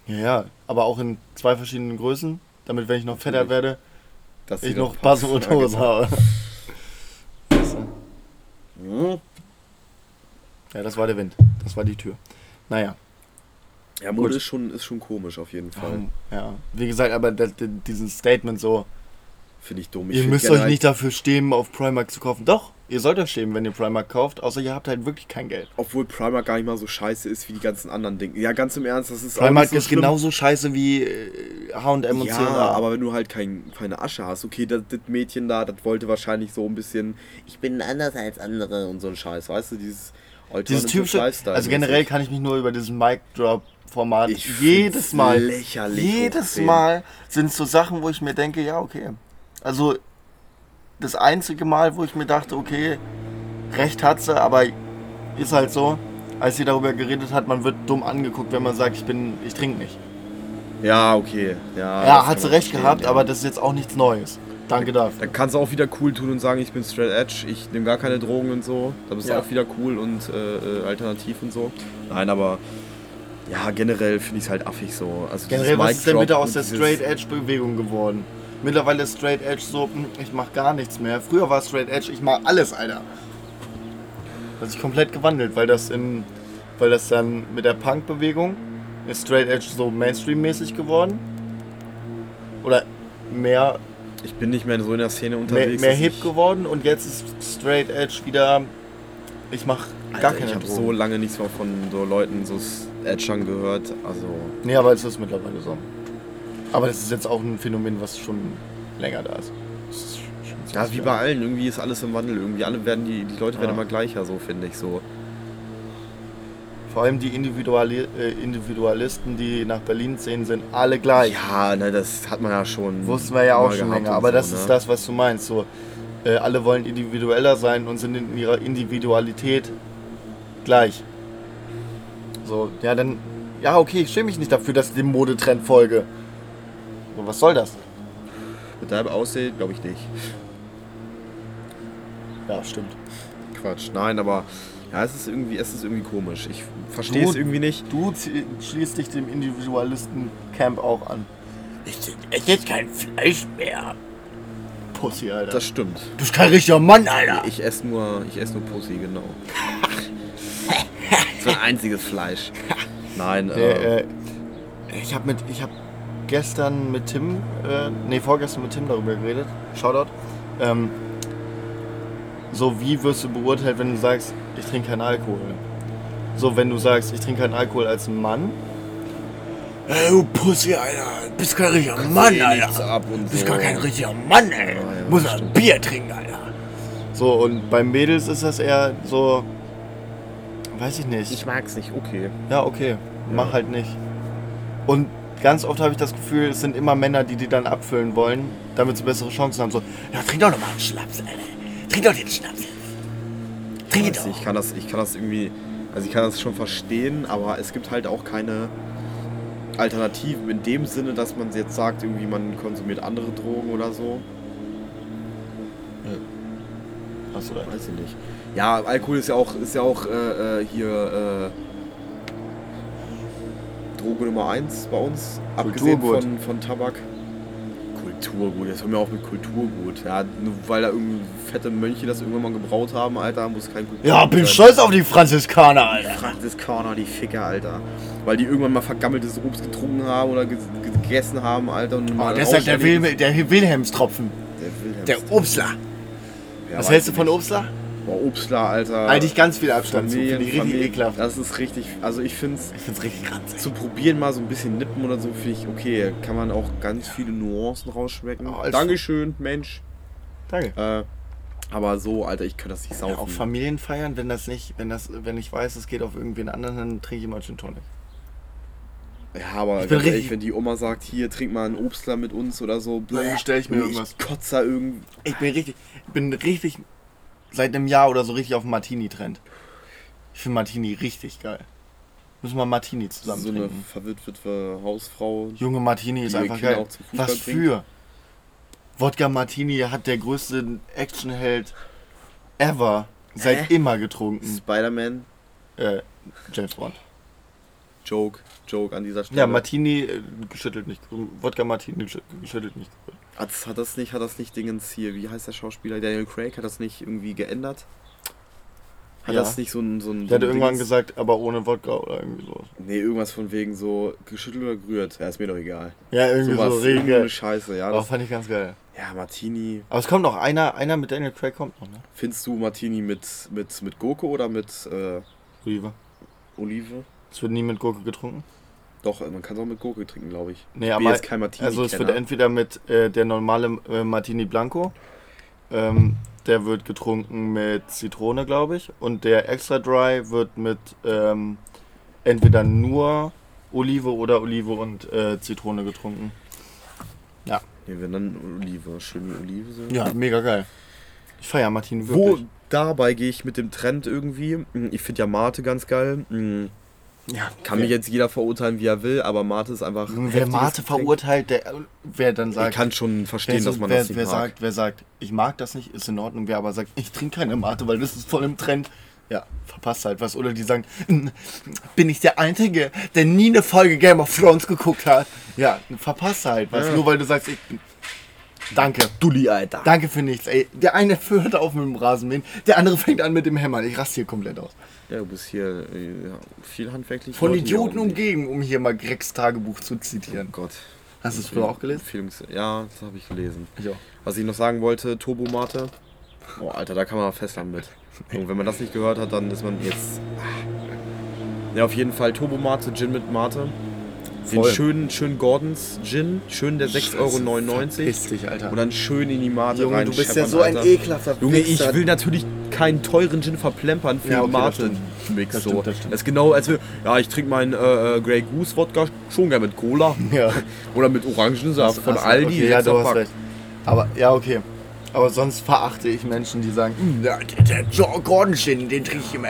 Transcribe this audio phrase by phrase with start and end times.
[0.07, 3.79] Ja, ja, aber auch in zwei verschiedenen Größen, damit wenn ich noch fetter werde,
[4.46, 6.09] Dass ich noch passende Hose habe.
[8.77, 9.20] Mhm.
[10.75, 11.35] Ja, das war der Wind.
[11.64, 12.16] Das war die Tür.
[12.68, 12.94] Naja.
[14.03, 16.03] Ja, Mode ist schon, ist schon komisch auf jeden Fall.
[16.31, 18.85] Ja, wie gesagt, aber dieses Statement so.
[19.61, 20.11] Finde ich dumm.
[20.11, 22.44] Ich ihr müsst euch nicht dafür stehen, auf Primark zu kaufen.
[22.44, 25.49] Doch, ihr sollt euch stehen, wenn ihr Primark kauft, außer ihr habt halt wirklich kein
[25.49, 25.68] Geld.
[25.77, 28.38] Obwohl Primark gar nicht mal so scheiße ist wie die ganzen anderen Dinge.
[28.38, 30.01] Ja, ganz im Ernst, das ist Primark auch so ist schlimm.
[30.01, 31.07] genauso scheiße wie
[31.72, 35.01] HM und ja, Ja, aber wenn du halt kein, keine Asche hast, okay, das, das
[35.07, 39.09] Mädchen da, das wollte wahrscheinlich so ein bisschen, ich bin anders als andere und so
[39.09, 40.12] ein Scheiß, weißt du, dieses
[40.68, 45.12] dieses typische, also generell kann ich mich nur über diesen Mic Drop Format ich jedes
[45.12, 49.11] Mal, lächerlich jedes Mal sind so Sachen, wo ich mir denke, ja okay,
[49.62, 49.96] also
[51.00, 52.98] das einzige Mal, wo ich mir dachte, okay,
[53.76, 54.64] recht hat sie, aber
[55.38, 55.98] ist halt so,
[56.40, 59.54] als sie darüber geredet hat, man wird dumm angeguckt, wenn man sagt, ich bin, ich
[59.54, 59.98] trinke nicht.
[60.82, 62.04] Ja, okay, ja.
[62.06, 63.11] Ja, hat sie recht gehabt, ja.
[63.11, 64.38] aber das ist jetzt auch nichts Neues.
[64.68, 65.20] Danke dafür.
[65.20, 67.85] Dann kannst du auch wieder cool tun und sagen, ich bin straight edge, ich nehme
[67.85, 68.92] gar keine Drogen und so.
[69.09, 69.37] Da bist ja.
[69.37, 71.70] du auch wieder cool und äh, äh, alternativ und so.
[72.11, 72.59] Nein, aber
[73.50, 75.28] ja, generell finde ich es halt affig so.
[75.30, 78.24] Also generell, was ist denn bitte aus der Straight Edge Bewegung geworden?
[78.62, 81.20] Mittlerweile Straight Edge so, hm, ich mach gar nichts mehr.
[81.20, 83.02] Früher war Straight Edge, ich mach alles, Alter.
[84.60, 86.24] Hat sich komplett gewandelt, weil das in,
[86.78, 88.56] weil das dann mit der Punk-Bewegung
[89.06, 91.18] ist Straight Edge so Mainstream-mäßig geworden.
[92.64, 92.84] Oder
[93.32, 93.78] mehr.
[94.24, 95.80] Ich bin nicht mehr so in der Szene unterwegs.
[95.80, 97.24] Mehr, mehr hip geworden und jetzt ist
[97.58, 98.62] Straight Edge wieder.
[99.52, 99.86] Ich mach
[100.20, 102.58] gar keine Ich habe so lange nichts mehr von so Leuten so
[103.04, 103.92] Edgern gehört.
[104.04, 104.26] Also.
[104.64, 105.76] Nee, aber es ist mittlerweile so.
[106.76, 108.38] Aber das ist jetzt auch ein Phänomen, was schon
[108.98, 109.50] länger da ist.
[109.90, 110.20] ist
[110.74, 112.36] ja, wie bei allen, irgendwie ist alles im Wandel.
[112.36, 115.00] Irgendwie alle werden die, die Leute werden immer gleicher, so finde ich so.
[116.92, 121.32] Vor allem die Individuali äh, Individualisten, die nach Berlin ziehen, sind alle gleich.
[121.32, 123.06] Ja, ne, das hat man ja schon.
[123.06, 124.12] Wussten wir ja auch schon länger.
[124.12, 124.58] Aber so, das ne?
[124.58, 125.46] ist das, was du meinst.
[125.46, 125.64] So,
[126.24, 129.72] äh, alle wollen individueller sein und sind in ihrer Individualität
[130.64, 131.02] gleich.
[132.44, 133.18] So, ja, dann.
[133.62, 136.04] Ja, okay, ich schäme mich nicht dafür, dass ich dem Modetrend folge.
[137.16, 137.72] Und was soll das?
[138.81, 140.00] Mit deinem Aussehen glaube ich nicht.
[142.48, 142.94] Ja, stimmt.
[143.61, 143.90] Quatsch.
[143.92, 144.44] Nein, aber
[144.92, 146.46] ja, es ist irgendwie, es ist irgendwie komisch.
[146.50, 147.85] Ich verstehe es irgendwie nicht.
[147.90, 148.12] Du
[148.61, 151.26] schließt dich dem Individualisten-Camp auch an.
[151.85, 151.96] Ich
[152.31, 153.94] esse jetzt kein Fleisch mehr.
[154.94, 155.52] Pussy, Alter.
[155.52, 155.98] Das stimmt.
[155.98, 157.42] Du bist kein richtiger Mann, Alter.
[157.46, 159.22] Ich esse nur, ich esse nur Pussy, genau.
[161.44, 162.52] so ein einziges Fleisch.
[163.16, 164.05] Nein, äh, äh,
[165.02, 165.72] ich habe mit, ich habe
[166.26, 169.46] gestern mit Tim, äh, nee, vorgestern mit Tim darüber geredet.
[169.74, 170.10] Shoutout.
[170.60, 170.90] Ähm,
[172.52, 175.54] so, wie wirst du beurteilt, wenn du sagst, ich trinke keinen Alkohol?
[176.36, 178.50] So, wenn du sagst, ich trinke keinen Alkohol als Mann.
[179.88, 181.30] Ey, du Pussy, Alter.
[181.36, 182.84] Bist kein richtiger Mann, eh Alter.
[182.86, 183.52] Ab und Bist so.
[183.52, 184.74] gar kein richtiger Mann, ey.
[184.74, 186.38] Ja, ja, Muss ein Bier trinken, Alter.
[187.12, 189.44] So, und bei Mädels ist das eher so.
[190.78, 191.32] Weiß ich nicht.
[191.32, 192.28] Ich mag's nicht, okay.
[192.50, 192.96] Ja, okay.
[193.32, 193.88] Mach halt nicht.
[194.86, 195.06] Und
[195.42, 198.51] ganz oft habe ich das Gefühl, es sind immer Männer, die die dann abfüllen wollen,
[198.75, 199.70] damit sie bessere Chancen haben.
[199.70, 201.33] So, ja, trink doch nochmal einen Schnaps, Alter.
[201.88, 202.62] Trink doch den Schnaps.
[203.90, 204.27] Trink doch.
[204.27, 205.51] Ich kann, das, ich kann das irgendwie,
[205.94, 208.68] also ich kann das schon verstehen, aber es gibt halt auch keine
[209.79, 214.20] Alternativen in dem Sinne, dass man jetzt sagt, irgendwie man konsumiert andere Drogen oder so.
[216.05, 216.12] Ja.
[217.35, 217.61] Hast du da?
[217.66, 218.16] Weiß ich nicht.
[218.55, 221.75] Ja, Alkohol ist ja auch, ist ja auch äh, äh hier äh,
[224.06, 226.94] Droge Nummer 1 bei uns, abgesehen von, von Tabak.
[228.02, 230.04] Kulturgut, jetzt hör mir auf mit Kulturgut.
[230.04, 233.86] Ja, nur weil da irgendwie fette Mönche das irgendwann mal gebraut haben, Alter, muss kein
[233.86, 234.46] Kulturgut Ja, bin sein.
[234.48, 236.18] stolz auf die Franziskaner, Die Alter.
[236.20, 237.80] Franziskaner, die Ficker, Alter.
[238.24, 240.56] Weil die irgendwann mal vergammeltes Obst getrunken haben oder ge
[241.02, 241.96] gegessen haben, Alter.
[241.98, 244.30] Und Oh, deshalb der, Rausch- Wil der Wilhelmstropfen.
[245.06, 245.70] Der Obstler.
[246.72, 247.34] Ja, Was hältst du von nicht.
[247.34, 247.64] Obstler?
[248.06, 249.08] Boah, Obstler, Alter.
[249.08, 250.16] Halte ich ganz viel Abstand zu.
[250.16, 251.18] Familien, Finde ich richtig Familien, ekelhaft.
[251.18, 253.58] Das ist richtig, also ich finde es Ich find's richtig ranzig.
[253.58, 256.12] zu probieren mal so ein bisschen nippen oder so, finde ich okay.
[256.22, 258.46] Kann man auch ganz viele Nuancen rausschmecken.
[258.46, 259.82] Oh, Dankeschön, Mensch.
[260.48, 260.72] Danke.
[260.80, 263.14] Äh, aber so, Alter, ich könnte das nicht saufen.
[263.14, 266.48] Ja, auf Familienfeiern, wenn das nicht, wenn das, wenn ich weiß, es geht auf irgendwen
[266.48, 267.82] anderen, dann trinke ich immer Gin Tonic.
[269.36, 272.32] Ja, aber Ich ehrlich, richtig- wenn die Oma sagt, hier, trink mal einen Obstler mit
[272.32, 275.00] uns oder so, Dann stell ich mir irgendwas- Ich kotze da irgendwie.
[275.24, 275.74] Ich bin richtig,
[276.14, 276.78] bin richtig
[277.52, 279.40] seit einem Jahr oder so richtig auf Martini-Trend.
[280.35, 281.61] Ich finde Martini richtig geil.
[282.42, 283.85] Müssen wir Martini zusammen so eine trinken.
[283.85, 285.50] verwitwete Hausfrau.
[285.56, 286.82] Junge Martini ist die einfach Kinder geil.
[286.85, 287.59] auch zum Fußball Was bringt.
[287.59, 287.85] für?
[288.98, 291.74] Wodka Martini hat der größte Actionheld
[292.59, 294.46] ever seit immer getrunken.
[294.46, 295.24] Spider-Man,
[295.76, 296.00] Äh,
[296.52, 296.94] James Bond.
[298.06, 299.40] Joke, Joke an dieser Stelle.
[299.40, 301.02] Ja, Martini äh, geschüttelt nicht.
[301.40, 302.90] Wodka Martini geschü- geschüttelt nicht.
[303.37, 306.01] Hat, hat das nicht, hat das nicht Dingens hier, wie heißt der Schauspieler?
[306.01, 307.85] Daniel Craig, hat das nicht irgendwie geändert?
[309.25, 309.40] Hat Ja.
[309.40, 310.01] das nicht so ein.
[310.01, 312.61] So ein so Der hat ein irgendwann Dings- gesagt, aber ohne Wodka oder irgendwie so.
[312.79, 315.18] Nee, irgendwas von wegen so geschüttelt oder gerührt.
[315.18, 315.92] Ja, ist mir doch egal.
[316.12, 317.29] Ja, irgendwie so irgendeine Regel.
[317.29, 317.88] Scheiße, ja.
[317.88, 318.77] Aber Das, fand ich ganz geil.
[318.96, 319.83] ja, Martini.
[319.90, 322.01] Aber es kommt noch einer, einer mit Daniel Craig kommt noch, ne?
[322.14, 325.20] Findest du Martini mit, mit, mit Gurke oder mit äh,
[325.66, 325.92] Olive.
[326.57, 327.05] Olive?
[327.33, 328.44] Es wird nie mit Gurke getrunken.
[329.06, 330.66] Doch, man kann es auch mit Gurke trinken, glaube ich.
[330.74, 331.66] Nee, aber jetzt kein Martini.
[331.66, 334.92] also es wird entweder mit äh, der normale äh, Martini Blanco,
[335.70, 336.16] ähm,
[336.46, 341.56] der wird getrunken mit Zitrone, glaube ich, und der Extra Dry wird mit ähm,
[342.24, 343.32] entweder nur
[343.72, 346.32] Olive oder Olive und äh, Zitrone getrunken.
[347.86, 349.82] Nee, wenn dann Olive, schön wie Olive so.
[349.94, 350.66] Ja, mega geil.
[351.40, 352.46] Ich feiere Martini Wo wirklich.
[352.68, 354.64] dabei gehe ich mit dem Trend irgendwie.
[354.90, 356.24] Ich finde ja Mate ganz geil.
[356.28, 356.66] Mm,
[357.32, 360.08] Ja, Kann mich jetzt jeder verurteilen, wie er will, aber Mate ist einfach.
[360.10, 360.86] ein Wer Mate Getränk.
[361.00, 364.16] verurteilt, der, wer dann sagt, Ich kann schon verstehen, so, dass man wer, das nicht
[364.16, 364.32] wer mag.
[364.32, 366.46] sagt, wer sagt, ich mag das nicht, ist in Ordnung.
[366.46, 368.90] Wer aber sagt, ich trinke keine Mate, weil das ist voll im Trend,
[369.28, 370.36] ja, verpasst halt was.
[370.36, 371.28] Oder die sagen, "Mm,
[371.96, 375.26] bin ich der Einzige, der nie eine Folge Game of Thrones geguckt hat?
[375.56, 376.86] Ja, verpasst halt was.
[376.86, 376.92] Ja.
[376.94, 377.58] Nur weil du sagst, ich.
[378.74, 379.09] Danke.
[379.20, 379.83] Dulli, Alter.
[379.85, 380.66] Danke für nichts, ey.
[380.72, 383.85] Der eine hört auf mit dem Rasenmähen, der andere fängt an mit dem Hämmern.
[383.87, 384.70] Ich raste hier komplett aus.
[385.09, 387.37] Ja, du bist hier äh, ja, viel handwerklich.
[387.37, 390.48] Von Idioten um- umgeben, um hier mal Gregs Tagebuch zu Oh zitieren.
[390.50, 390.72] Gott.
[391.22, 392.00] Hast du es früher auch gelesen?
[392.00, 393.66] Empfehlungs ja, das habe ich gelesen.
[393.79, 393.96] Ich auch.
[394.24, 395.88] Was ich noch sagen wollte, Turbomate.
[396.61, 397.88] Oh, Alter, da kann man fesseln mit.
[398.33, 400.20] Und wenn man das nicht gehört hat, dann ist man jetzt.
[401.74, 403.68] Ja, auf jeden Fall Turbomate, Gin mit Mate.
[404.52, 404.70] Den Voll.
[404.72, 407.88] schönen, schönen Gordons Gin, schön der 6,99 Euro.
[407.90, 408.70] Verpiss dich, Alter.
[408.70, 410.06] Und dann schön in die Mate Junge, rein.
[410.06, 410.88] du bist ja scheppern, so ein Alter.
[410.88, 411.94] ekelhafter Junge, ich Wichser.
[411.94, 414.90] will natürlich keinen teuren Gin verplempern für Ja, okay, das Mate.
[415.35, 415.70] Mix Das so.
[415.70, 416.14] stimmt, das stimmt.
[416.14, 417.76] ist genau, als wir, ja, ich trinke meinen äh,
[418.16, 420.52] äh, Grey Goose Wodka schon gerne mit Cola Ja.
[420.94, 422.46] oder mit Orangensaft von Hast- Aldi.
[422.46, 423.16] Okay, ja, du hast Pack.
[423.16, 423.30] recht.
[423.85, 424.61] Aber, ja, okay.
[425.12, 429.24] Aber sonst verachte ich Menschen, die sagen, "Hm, ja, der, der Gordon Gin, den trinke
[429.28, 429.48] ich immer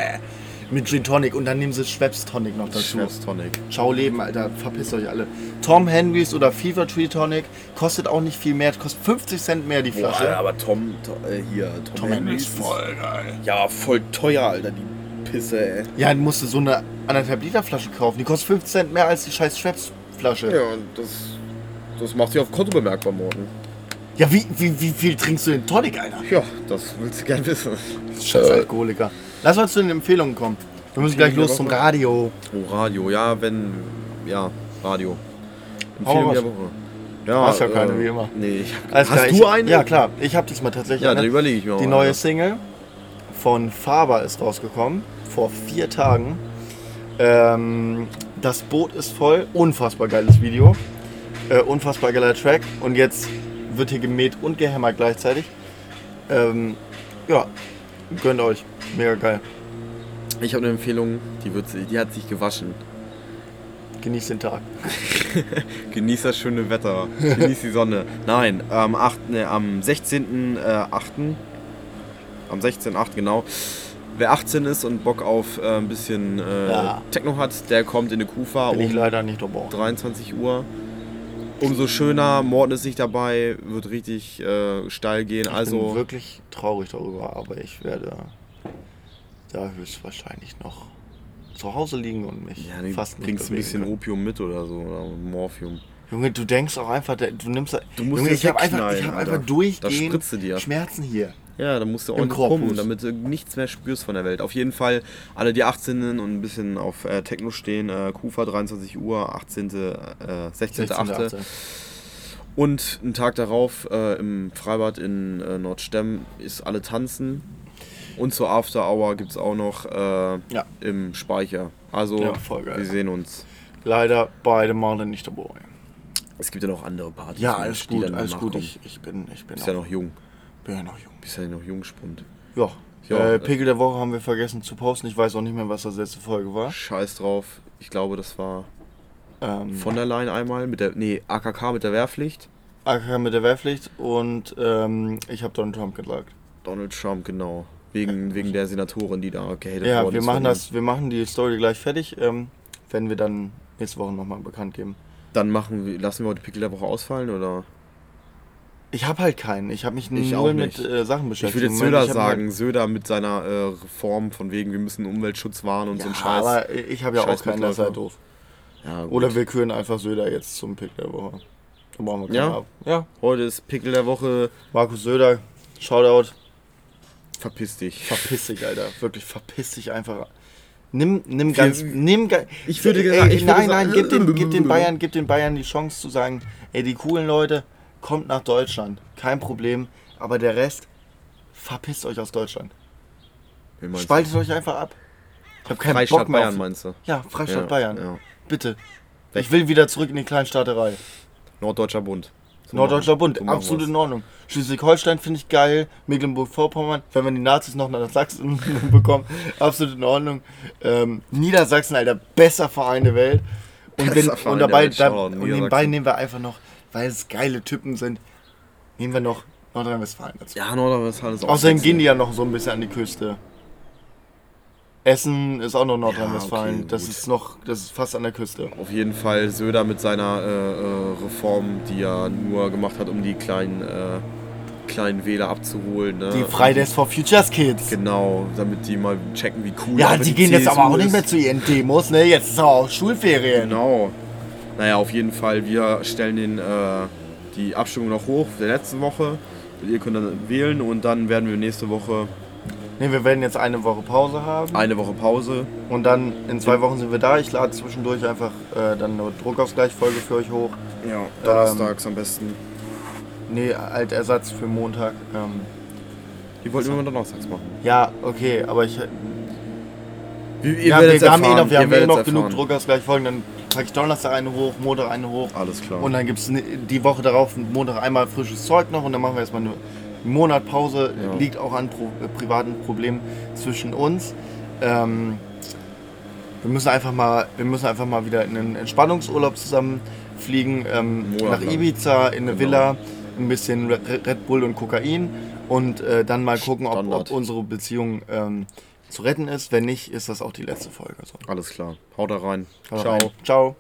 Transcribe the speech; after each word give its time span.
mit 0.71 0.87
Gin 0.89 1.05
Tonic. 1.05 1.35
Und 1.35 1.45
dann 1.45 1.59
nehmen 1.59 1.73
sie 1.73 1.85
Schweppes 1.85 2.25
Tonic 2.25 2.57
noch 2.57 2.69
dazu. 2.69 2.81
Schweppes 2.81 3.21
Tonic. 3.21 3.59
Ciao 3.71 3.93
Leben, 3.93 4.21
Alter. 4.21 4.51
Verpisst 4.57 4.95
euch 4.95 5.09
alle. 5.09 5.27
Tom 5.63 5.89
Henrys 5.89 6.35
oder 6.35 6.53
Fever 6.53 6.87
Tree 6.87 7.09
Tonic 7.09 7.45
kostet 7.75 8.09
auch 8.09 8.21
nicht 8.21 8.37
viel 8.37 8.55
mehr. 8.55 8.73
Kostet 8.73 9.03
50 9.05 9.41
Cent 9.43 9.69
mehr 9.69 9.83
die 9.83 9.91
Boah, 9.91 10.11
Flasche. 10.11 10.29
Alter, 10.29 10.39
aber 10.39 10.57
Tom, 10.57 10.95
to, 11.03 11.13
äh, 11.29 11.43
hier, 11.53 11.71
Tom, 11.85 11.95
Tom 11.95 12.09
Henry 12.09 12.17
Henry 12.27 12.37
ist 12.37 12.49
voll 12.49 12.97
geil. 13.01 13.39
Ja, 13.45 13.69
voll 13.69 14.03
teuer, 14.13 14.43
Alter, 14.43 14.71
die 14.71 15.31
Pisse, 15.31 15.79
ey. 15.79 15.85
Ja, 15.97 16.13
du 16.13 16.21
musst 16.21 16.43
du 16.43 16.47
so 16.47 16.59
eine 16.59 16.83
anderthalb 17.07 17.43
Liter 17.43 17.63
Flasche 17.63 17.91
kaufen. 17.91 18.19
Die 18.19 18.25
kostet 18.25 18.49
50 18.49 18.71
Cent 18.71 18.93
mehr 18.93 19.07
als 19.07 19.25
die 19.25 19.33
scheiß 19.33 19.59
Schweppes 19.59 19.93
Flasche. 20.19 20.51
Ja, 20.51 20.63
und 20.73 20.87
das, 20.97 21.09
das 22.01 22.15
macht 22.15 22.33
sich 22.33 22.41
auf 22.41 22.51
Konto 22.51 22.71
bemerkbar 22.71 23.13
morgen. 23.13 23.47
Ja, 24.17 24.33
wie, 24.33 24.47
wie, 24.57 24.81
wie 24.81 24.91
viel 24.91 25.15
trinkst 25.15 25.47
du 25.47 25.51
den 25.51 25.67
Tonic, 25.67 26.01
Alter? 26.01 26.23
Ja, 26.31 26.43
das 26.69 26.95
willst 26.99 27.21
du 27.21 27.25
gern 27.27 27.45
wissen. 27.45 27.73
Scheiß 28.19 28.51
Alkoholiker. 28.51 29.11
Lass 29.47 29.57
mal 29.57 29.69
zu 29.69 29.81
den 29.81 29.91
Empfehlungen 29.91 30.35
kommen. 30.35 30.57
Wir 30.93 31.05
müssen 31.05 31.17
gleich 31.17 31.37
los 31.37 31.55
zum? 31.55 31.69
Radio. 31.69 32.33
Oh, 32.53 32.75
Radio, 32.75 33.11
ja, 33.11 33.41
wenn, 33.41 33.75
ja, 34.27 34.51
Radio. 34.83 35.17
Empfehlung 36.01 36.33
der. 36.33 36.43
Woche. 36.43 36.53
Ja, 37.29 37.47
Hast 37.47 37.61
ja 37.61 37.69
keine, 37.69 37.97
wie 37.97 38.07
immer. 38.07 38.29
Nee, 38.35 38.63
ich 38.63 38.75
hab, 38.93 39.09
hast 39.09 39.31
du 39.31 39.37
ich, 39.37 39.47
eine? 39.47 39.71
Ja, 39.71 39.85
klar. 39.85 40.11
Ich 40.21 40.35
habe 40.35 40.49
diesmal 40.49 40.73
tatsächlich 40.73 41.03
Ja, 41.03 41.11
eine. 41.13 41.21
dann 41.21 41.29
überlege 41.29 41.59
ich 41.59 41.65
mir 41.65 41.75
auch 41.77 41.81
Die 41.81 41.87
neue 41.87 42.13
Single 42.13 42.57
von 43.41 43.71
Faber 43.71 44.25
ist 44.25 44.41
rausgekommen. 44.41 45.05
Vor 45.33 45.49
vier 45.51 45.89
Tagen. 45.89 46.37
Ähm, 47.21 48.09
das 48.43 48.63
Boot 48.63 48.95
ist 48.97 49.13
voll. 49.13 49.47
Unfassbar 49.53 50.09
geiles 50.09 50.43
Video. 50.43 50.75
Äh, 51.51 51.61
unfassbar 51.61 52.11
geiler 52.11 52.35
Track. 52.35 52.63
Und 52.81 52.97
jetzt 52.97 53.29
wird 53.77 53.91
hier 53.91 54.01
gemäht 54.01 54.39
und 54.43 54.59
gehämmert 54.59 54.97
gleichzeitig. 54.97 55.45
Ähm, 56.31 56.77
ja, 57.29 57.47
gönnt 58.23 58.41
euch. 58.41 58.65
Mega 58.97 59.15
geil. 59.15 59.41
Ich 60.41 60.55
habe 60.55 60.65
eine 60.65 60.75
Empfehlung, 60.75 61.19
die, 61.45 61.55
wird, 61.55 61.67
die 61.91 61.99
hat 61.99 62.13
sich 62.13 62.29
gewaschen. 62.29 62.75
Genießt 64.03 64.31
den 64.31 64.41
Tag. 64.41 64.61
Genieß 65.93 66.23
das 66.23 66.39
schöne 66.39 66.69
Wetter. 66.71 67.09
Genieß 67.21 67.61
die 67.63 67.71
Sonne. 67.71 68.05
Nein, 68.27 68.63
am 68.69 68.95
8., 68.95 69.31
ne, 69.31 69.49
am 69.49 69.81
16.8. 69.81 70.89
am 72.51 72.61
16.8. 72.61 73.07
genau. 73.17 73.45
Wer 74.19 74.33
18 74.33 74.65
ist 74.65 74.85
und 74.85 75.05
Bock 75.05 75.23
auf 75.23 75.59
äh, 75.61 75.77
ein 75.77 75.89
bisschen 75.89 76.39
äh, 76.39 76.71
Ja. 76.71 77.03
Techno 77.11 77.37
hat, 77.37 77.53
der 77.69 77.85
kommt 77.85 78.13
in 78.13 78.21
eine 78.21 78.27
Kufa 78.29 78.71
Bin 78.71 78.81
ich 78.81 78.91
um 78.91 78.97
leider 78.97 79.23
nicht 79.23 79.43
dabei. 79.43 79.67
23 79.71 80.35
Uhr. 80.35 80.65
Umso 81.61 81.87
schöner, 81.87 82.43
Morten 82.43 82.73
ist 82.73 82.85
nicht 82.85 82.99
dabei, 82.99 83.57
wird 83.63 83.91
richtig 83.91 84.41
äh, 84.41 84.89
steil 84.91 85.25
gehen. 85.25 85.43
Ich 85.43 85.49
bin 85.49 85.55
Also, 85.55 85.95
wirklich 85.95 86.43
traurig 86.51 86.91
darüber, 86.91 87.37
aber 87.37 87.59
ich 87.59 87.83
werde 87.83 88.17
da 89.53 89.71
höchstwahrscheinlich 89.77 90.59
noch 90.61 90.87
zu 91.55 91.75
Hause 91.75 91.97
liegen 91.97 92.25
und 92.27 92.45
mich 92.45 92.69
ja, 92.69 92.75
fast 92.93 93.19
nicht 93.19 93.27
bringst 93.27 93.51
ein 93.51 93.57
bisschen 93.57 93.83
können. 93.83 93.95
Opium 93.95 94.23
mit 94.23 94.41
oder 94.41 94.67
so, 94.67 94.75
oder 94.75 95.07
Morphium. 95.07 95.81
Junge, 96.11 96.31
du 96.31 96.45
denkst 96.45 96.77
auch 96.79 96.89
einfach, 96.89 97.17
du 97.17 97.51
nimmst. 97.51 97.79
Du 97.97 98.05
musst 98.05 98.23
Junge, 98.23 98.35
ich 98.35 98.47
habe 98.47 98.61
einfach, 98.61 98.93
ich 98.93 99.05
hab 99.05 99.17
einfach 99.17 99.45
durchgehend. 99.45 100.23
Schmerzen 100.61 101.03
hier. 101.03 101.35
Ja, 101.59 101.79
da 101.79 101.85
musst 101.87 102.09
du 102.09 102.15
ordentlich 102.15 102.37
pumpen, 102.37 102.77
damit 102.77 103.03
du 103.03 103.13
nichts 103.13 103.57
mehr 103.57 103.67
spürst 103.67 104.05
von 104.05 104.15
der 104.15 104.25
Welt. 104.25 104.41
Auf 104.41 104.53
jeden 104.55 104.73
Fall 104.73 105.03
alle, 105.35 105.53
die 105.53 105.65
18 105.65 106.19
und 106.21 106.35
ein 106.35 106.41
bisschen 106.43 106.77
auf 106.77 107.05
äh, 107.07 107.23
Techno 107.23 107.51
stehen, 107.51 107.89
äh, 107.89 108.13
Kufa 108.13 108.45
23 108.45 108.99
Uhr, 108.99 109.35
18., 109.35 109.71
äh, 109.71 109.71
16.8. 110.53 111.17
16. 111.31 111.39
Und 112.57 113.01
einen 113.03 113.15
Tag 113.15 113.35
darauf 113.35 113.87
äh, 113.91 114.19
im 114.19 114.51
Freibad 114.55 114.99
in 114.99 115.41
äh, 115.41 115.59
Nordstemm 115.59 116.25
ist 116.39 116.63
alle 116.63 116.81
tanzen. 116.83 117.43
Und 118.17 118.33
zur 118.33 118.49
After 118.49 118.89
Hour 118.91 119.15
gibt 119.17 119.31
es 119.31 119.37
auch 119.37 119.55
noch 119.55 119.85
äh, 119.85 120.39
Ja. 120.53 120.65
im 120.81 121.15
Speicher. 121.15 121.71
Also, 121.93 122.19
Ja, 122.23 122.33
wir 122.77 122.85
sehen 122.85 123.09
uns. 123.09 123.45
Leider 123.85 124.29
beide 124.43 124.73
Male 124.75 125.05
nicht 125.07 125.27
dabei. 125.27 125.51
Es 126.39 126.51
gibt 126.51 126.65
ja 126.65 126.69
noch 126.71 126.83
andere 126.83 127.11
Partys. 127.13 127.41
Ja, 127.41 127.57
alles 127.57 127.87
gut, 127.87 128.05
alles 128.05 128.31
danach 128.31 128.41
gut. 128.41 128.55
Ich, 128.57 128.79
ich 128.85 129.01
bin, 129.01 129.27
ich 129.33 129.45
bin, 129.47 129.55
Bist 129.57 129.67
ja 129.67 129.73
noch 129.75 129.87
jung. 129.87 130.13
Bin 130.67 130.77
ja 130.77 130.83
noch 130.83 130.99
jung. 130.99 131.13
Bist 131.21 131.39
ja 131.39 131.47
noch 131.47 131.63
jung, 131.63 131.85
Spund. 131.85 132.25
Ja. 132.55 132.71
Ja, 133.09 133.19
äh, 133.19 133.35
äh, 133.37 133.39
Pegel 133.39 133.67
der 133.67 133.79
Woche 133.79 133.99
haben 134.01 134.13
wir 134.13 134.21
vergessen 134.21 134.63
zu 134.63 134.75
posten. 134.75 135.07
Ich 135.07 135.17
weiß 135.17 135.37
auch 135.37 135.41
nicht 135.41 135.55
mehr, 135.55 135.69
was 135.69 135.83
das 135.83 135.97
letzte 135.97 136.19
Folge 136.19 136.53
war. 136.53 136.73
Scheiß 136.73 137.17
drauf. 137.17 137.61
Ich 137.79 137.89
glaube, 137.89 138.17
das 138.17 138.37
war 138.39 138.65
Ähm, 139.41 139.75
von 139.75 139.95
der 139.95 140.07
Line 140.07 140.33
einmal 140.33 140.67
mit 140.67 140.81
der. 140.81 140.93
Nee, 140.97 141.23
AKK 141.29 141.73
mit 141.73 141.85
der 141.85 141.93
Wehrpflicht. 141.93 142.49
AKK 142.85 143.19
mit 143.19 143.33
der 143.35 143.43
Wehrpflicht 143.45 143.91
und 143.99 144.55
ähm, 144.59 145.21
ich 145.29 145.43
habe 145.43 145.53
Donald 145.55 145.77
Trump 145.77 145.95
gesagt. 145.95 146.33
Donald 146.65 146.93
Trump, 146.93 147.25
genau. 147.25 147.67
Wegen, 147.93 148.35
wegen 148.35 148.53
der 148.53 148.67
Senatorin, 148.67 149.21
die 149.23 149.31
da 149.31 149.55
gehatet 149.55 149.87
Ja, 149.87 150.03
worden 150.03 150.15
wir 150.15 150.21
ist 150.21 150.27
machen 150.27 150.45
das, 150.45 150.73
wir 150.73 150.83
machen 150.83 151.11
die 151.11 151.25
Story 151.27 151.57
gleich 151.59 151.79
fertig. 151.79 152.17
Ähm, 152.21 152.49
werden 152.91 153.09
wir 153.09 153.17
dann 153.17 153.53
nächste 153.79 153.99
Woche 153.99 154.13
nochmal 154.13 154.41
bekannt 154.41 154.75
geben. 154.75 154.97
Dann 155.33 155.51
machen 155.51 155.87
wir, 155.87 155.99
lassen 155.99 156.25
wir 156.25 156.31
heute 156.31 156.43
Pickel 156.43 156.61
der 156.61 156.73
Woche 156.73 156.85
ausfallen 156.85 157.31
oder? 157.31 157.65
Ich 158.97 159.05
habe 159.07 159.23
halt 159.23 159.37
keinen. 159.37 159.69
Ich 159.71 159.85
habe 159.85 159.95
mich 159.95 160.11
Ich 160.11 160.35
auch 160.35 160.51
mit 160.55 160.79
äh, 160.79 161.05
Sachen 161.05 161.25
Ich 161.25 161.29
beschäftigt. 161.31 161.55
würde 161.63 161.67
jetzt 161.75 161.79
Söder 161.79 162.05
ich 162.07 162.13
sagen, 162.13 162.51
Söder 162.51 162.87
mit 162.89 163.07
seiner 163.07 163.43
äh, 163.45 163.65
Reform 163.83 164.31
von 164.31 164.51
wegen, 164.51 164.73
wir 164.73 164.79
müssen 164.79 165.05
Umweltschutz 165.05 165.65
wahren 165.65 165.91
und 165.91 166.03
Halt, 166.03 166.03
so 166.03 166.09
ein 166.09 166.15
ja, 166.15 166.21
Scheiß. 166.21 166.47
aber 166.47 166.71
ich 166.71 167.05
habe 167.05 167.17
ja 167.17 167.23
auch 167.23 167.27
Scheiß 167.27 167.43
keinen, 167.43 167.61
das 167.61 167.73
ist 167.73 167.79
halt 167.79 167.95
doof. 167.97 168.17
Ja. 168.85 169.05
Oder 169.05 169.35
wir 169.35 169.45
küren 169.45 169.71
einfach 169.71 169.99
Söder 169.99 170.31
jetzt 170.33 170.57
zum 170.57 170.77
Pick 170.77 170.97
der 170.97 171.13
Woche. 171.13 171.41
Dann 171.99 172.07
brauchen 172.07 172.21
wir 172.23 172.27
keinen 172.29 172.37
Ja? 172.37 172.57
ab. 172.57 172.67
Ja. 172.87 173.07
Heute 173.21 173.43
ist 173.43 173.69
Pickel 173.69 173.93
der 173.93 174.07
Woche. 174.07 174.49
Markus 174.73 175.03
Söder, 175.03 175.41
Shoutout. 175.79 176.31
Verpiss 177.39 177.77
dich. 177.77 178.03
Verpiss 178.03 178.47
dich, 178.47 178.65
Alter. 178.67 178.87
Wirklich, 179.01 179.25
verpiss 179.27 179.73
dich 179.73 179.93
einfach. 179.93 180.27
Nimm, 180.93 181.23
nimm 181.27 181.53
ganz, 181.53 181.83
nimm 181.83 182.31
Ich 182.67 182.83
würde 182.83 183.01
Ey, 183.01 183.35
ich 183.35 183.43
würde 183.43 183.47
nein, 183.47 183.69
sagen- 183.69 183.69
nein, 183.69 183.93
gib 183.93 184.09
den, 184.09 184.35
gib 184.35 184.51
den 184.53 184.67
Bayern, 184.69 184.99
gib 184.99 185.13
den 185.13 185.27
Bayern 185.27 185.55
die 185.55 185.63
Chance 185.63 186.01
zu 186.01 186.09
sagen, 186.09 186.41
ey, 186.73 186.83
die 186.83 186.95
coolen 186.95 187.27
Leute, 187.27 187.65
kommt 188.01 188.29
nach 188.29 188.41
Deutschland, 188.41 189.01
kein 189.17 189.41
Problem, 189.41 189.89
aber 190.19 190.39
der 190.39 190.57
Rest, 190.57 190.87
verpisst 191.53 192.07
euch 192.07 192.19
aus 192.21 192.33
Deutschland. 192.33 192.73
Meinst 193.81 193.95
du? 193.97 194.03
Spaltet 194.05 194.35
euch 194.35 194.53
einfach 194.53 194.77
ab. 194.77 194.95
Ich 195.65 195.71
hab 195.71 195.79
keinen 195.79 195.95
Freistaat 195.95 196.19
Bock 196.21 196.29
mehr 196.29 196.41
Bayern 196.41 196.55
auf, 196.55 196.59
meinst 196.59 196.85
du? 196.85 196.95
Ja, 197.05 197.23
Freistaat 197.29 197.63
Ja, 197.63 197.67
Bayern. 197.67 197.97
ja. 197.97 198.19
Bitte. 198.49 198.77
Weg. 199.33 199.45
Ich 199.45 199.51
will 199.51 199.69
wieder 199.69 199.89
zurück 199.89 200.11
in 200.11 200.17
die 200.17 200.25
Kleinstaaterei. 200.25 200.93
Norddeutscher 201.61 202.01
Bund. 202.01 202.31
So 202.69 202.77
Norddeutscher 202.77 203.13
machen- 203.13 203.19
Bund, 203.19 203.39
so 203.39 203.45
absolut 203.47 203.81
wir's. 203.83 203.89
in 203.91 203.97
Ordnung. 203.97 204.23
Schleswig-Holstein 204.49 205.19
finde 205.19 205.39
ich 205.41 205.49
geil. 205.49 205.89
Mecklenburg-Vorpommern, 206.07 207.03
wenn 207.13 207.25
wir 207.25 207.31
die 207.33 207.39
Nazis 207.41 207.75
noch 207.75 207.89
nach 207.89 208.09
Sachsen 208.11 208.61
bekommen, 208.91 209.25
absolut 209.59 209.95
in 209.97 210.05
Ordnung. 210.05 210.43
Ähm, 210.81 211.23
Niedersachsen, 211.31 211.97
Alter, 211.97 212.15
besser 212.15 212.69
Verein 212.69 213.05
der 213.05 213.15
Welt. 213.15 213.43
Und, 213.99 214.15
wenn, 214.15 214.29
und 214.53 214.59
dabei, 214.59 214.83
Welt, 214.85 215.01
da, 215.01 215.09
und 215.09 215.39
nebenbei 215.39 215.87
nehmen 215.87 216.05
wir 216.07 216.17
einfach 216.17 216.39
noch, 216.39 216.57
weil 216.97 217.09
es 217.11 217.29
geile 217.29 217.61
Typen 217.61 217.95
sind, 217.97 218.19
nehmen 218.97 219.13
wir 219.13 219.21
noch 219.21 219.45
Nordrhein-Westfalen 219.75 220.33
dazu. 220.39 220.59
Ja, 220.59 220.75
Nordrhein-Westfalen 220.75 221.35
ist 221.35 221.45
auch 221.45 221.51
Außerdem 221.51 221.83
gehen 221.83 221.99
die 221.99 222.05
ja 222.07 222.15
noch 222.15 222.33
so 222.33 222.41
ein 222.41 222.51
bisschen 222.51 222.73
an 222.73 222.81
die 222.81 222.87
Küste. 222.87 223.37
Essen 225.05 225.61
ist 225.61 225.75
auch 225.75 225.85
noch 225.85 225.99
Nordrhein-Westfalen. 225.99 226.77
okay, 226.77 226.87
das 226.89 227.03
gut. 227.03 227.11
ist 227.11 227.27
noch, 227.27 227.59
das 227.67 227.81
ist 227.81 227.93
fast 227.93 228.17
an 228.17 228.23
der 228.23 228.33
Küste. 228.33 228.71
Auf 228.81 228.91
jeden 228.91 229.13
Fall 229.13 229.51
Söder 229.51 229.85
mit 229.85 230.01
seiner 230.01 230.41
äh, 230.41 230.47
äh, 230.47 231.25
Reform, 231.25 231.81
die 231.87 232.01
er 232.03 232.31
nur 232.31 232.71
gemacht 232.71 232.99
hat, 232.99 233.11
um 233.11 233.23
die 233.23 233.35
kleinen, 233.35 233.83
äh, 233.83 234.19
kleinen 234.89 235.27
Wähler 235.27 235.51
abzuholen. 235.51 236.17
Ne? 236.17 236.31
Die 236.35 236.45
Fridays 236.45 236.95
for 236.95 237.07
Futures 237.07 237.51
Kids. 237.51 237.91
Genau, 237.91 238.47
damit 238.57 238.89
die 238.89 238.97
mal 238.97 239.19
checken, 239.35 239.63
wie 239.65 239.75
cool 239.87 240.01
Ja, 240.01 240.09
aber 240.09 240.25
die 240.25 240.33
gehen 240.33 240.51
jetzt 240.51 240.65
CSU 240.65 240.81
aber 240.81 240.91
auch 240.93 240.97
nicht 240.97 241.09
ist. 241.09 241.13
mehr 241.13 241.27
zu 241.27 241.37
ihren 241.37 241.63
Demos, 241.63 242.09
ne? 242.09 242.25
Jetzt 242.25 242.49
ist 242.53 242.59
auch 242.59 242.89
Schulferien. 242.89 243.69
Genau. 243.69 244.11
Naja, 244.79 244.97
auf 244.97 245.11
jeden 245.11 245.33
Fall, 245.33 245.67
wir 245.67 246.01
stellen 246.03 246.37
den, 246.37 246.59
äh, 246.59 246.63
die 247.57 247.75
Abstimmung 247.75 248.11
noch 248.11 248.27
hoch 248.27 248.47
der 248.61 248.69
letzten 248.69 249.01
Woche. 249.01 249.39
Ihr 249.89 249.99
könnt 249.99 250.17
dann 250.17 250.39
wählen 250.49 250.81
und 250.81 251.05
dann 251.05 251.29
werden 251.29 251.49
wir 251.49 251.57
nächste 251.57 251.89
Woche 251.89 252.29
Ne, 252.99 253.13
wir 253.13 253.25
werden 253.25 253.43
jetzt 253.43 253.59
eine 253.59 253.85
Woche 253.85 254.01
Pause 254.01 254.43
haben. 254.47 254.75
eine 254.75 254.97
Woche 254.97 255.13
Pause. 255.13 255.67
Und 255.91 256.05
dann 256.05 256.33
in 256.49 256.61
zwei 256.61 256.81
Wochen 256.81 256.97
sind 256.99 257.13
wir 257.13 257.19
da. 257.19 257.39
Ich 257.39 257.53
lade 257.53 257.71
zwischendurch 257.73 258.27
einfach 258.27 258.53
äh, 258.75 258.97
dann 258.97 259.21
eine 259.21 259.33
Druckausgleichfolge 259.43 260.17
für 260.17 260.37
euch 260.37 260.51
hoch. 260.51 260.71
Ja, 261.07 261.27
donnerstags 261.45 262.07
am 262.07 262.15
besten. 262.15 262.55
Ne, 263.53 263.75
halt 263.77 264.13
Ersatz 264.13 264.51
für 264.51 264.67
Montag. 264.67 265.13
Ähm, 265.35 265.61
Die 266.65 266.73
wollten 266.73 266.97
wir 266.97 267.03
donnerstags 267.03 267.47
machen. 267.47 267.61
ja, 267.83 268.11
okay, 268.23 268.65
aber 268.67 268.85
ich. 268.85 268.99
Wie, 270.63 270.73
ihr 270.73 270.87
ja, 270.87 271.01
wir, 271.03 271.31
haben 271.31 271.45
eh 271.45 271.55
noch, 271.55 271.71
wir 271.71 271.79
haben 271.79 271.93
eh 271.93 272.07
noch 272.07 272.25
genug. 272.25 272.49
Druckausgleichfolgen. 272.51 273.25
Dann 273.27 273.43
packe 273.71 273.85
ich 273.85 273.93
Donnerstag 273.93 274.33
eine 274.33 274.53
hoch, 274.53 274.75
Montag 274.81 275.11
eine 275.11 275.29
hoch. 275.29 275.51
Alles 275.55 275.81
klar. 275.81 276.03
Und 276.03 276.13
dann 276.13 276.27
gibt 276.27 276.39
es 276.39 276.51
die 276.51 277.05
Woche 277.05 277.23
darauf 277.23 277.57
Montag 277.57 278.03
einmal 278.03 278.27
frisches 278.27 278.65
Zeug 278.67 278.91
noch 278.91 279.05
und 279.05 279.13
dann 279.13 279.21
machen 279.21 279.35
wir 279.35 279.41
erstmal 279.41 279.63
eine 279.63 279.73
Monat 280.25 280.67
Pause. 280.67 281.15
Ja. 281.23 281.35
Liegt 281.39 281.57
auch 281.57 281.73
an 281.73 281.89
pro, 281.89 282.05
äh, 282.25 282.29
privaten 282.29 282.75
Problemen 282.85 283.21
zwischen 283.55 283.95
uns. 283.95 284.35
Ähm, 284.81 285.39
wir 286.63 286.71
müssen 286.71 286.89
einfach 286.89 287.13
mal, 287.13 287.47
wir 287.57 287.65
müssen 287.65 287.87
einfach 287.87 288.07
mal 288.07 288.27
wieder 288.27 288.45
in 288.45 288.57
einen 288.57 288.77
Entspannungsurlaub 288.77 289.57
zusammen 289.57 290.01
fliegen. 290.39 290.85
Ähm, 290.93 291.37
nach. 291.37 291.61
Ibiza 291.61 292.29
in 292.29 292.45
eine 292.45 292.57
Genau. 292.57 292.59
Villa, 292.59 292.97
ein 293.39 293.49
bisschen 293.49 293.91
Red 293.91 294.47
Bull 294.47 294.65
und 294.65 294.75
Kokain 294.75 295.29
und 295.69 296.01
äh, 296.01 296.25
dann 296.25 296.43
mal 296.45 296.59
gucken, 296.59 296.87
ob, 296.87 297.07
ob 297.13 297.31
unsere 297.31 297.63
Beziehung 297.63 298.23
ähm, 298.31 298.67
zu 299.17 299.23
retten 299.23 299.49
ist. 299.49 299.73
Wenn 299.73 299.85
nicht, 299.85 300.13
ist 300.13 300.29
das 300.29 300.43
auch 300.43 300.53
die 300.53 300.63
letzte 300.63 300.91
Folge. 300.91 301.17
So. 301.25 301.39
Alles 301.49 301.71
klar. 301.71 301.97
Haut 302.17 302.31
da 302.31 302.37
rein. 302.37 302.67
Haut 302.91 303.01
Ciao. 303.01 303.13
rein. 303.13 303.31
Ciao. 303.45 303.77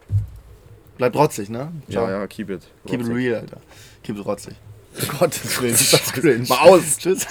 Bleibt 0.96 1.14
rotzig, 1.14 1.50
ne? 1.50 1.72
Ja, 1.88 2.10
ja, 2.10 2.26
keep 2.26 2.48
it. 2.48 2.62
Keep 2.86 3.02
it 3.02 3.08
real, 3.08 3.40
Alter. 3.40 3.60
Keep 4.02 4.16
it 4.18 4.24
rotzig. 4.24 4.54
Gottes 5.18 5.60
Willen. 5.60 6.46
Mal 6.48 6.58
aus. 6.58 6.96
Tschüss. 6.96 7.26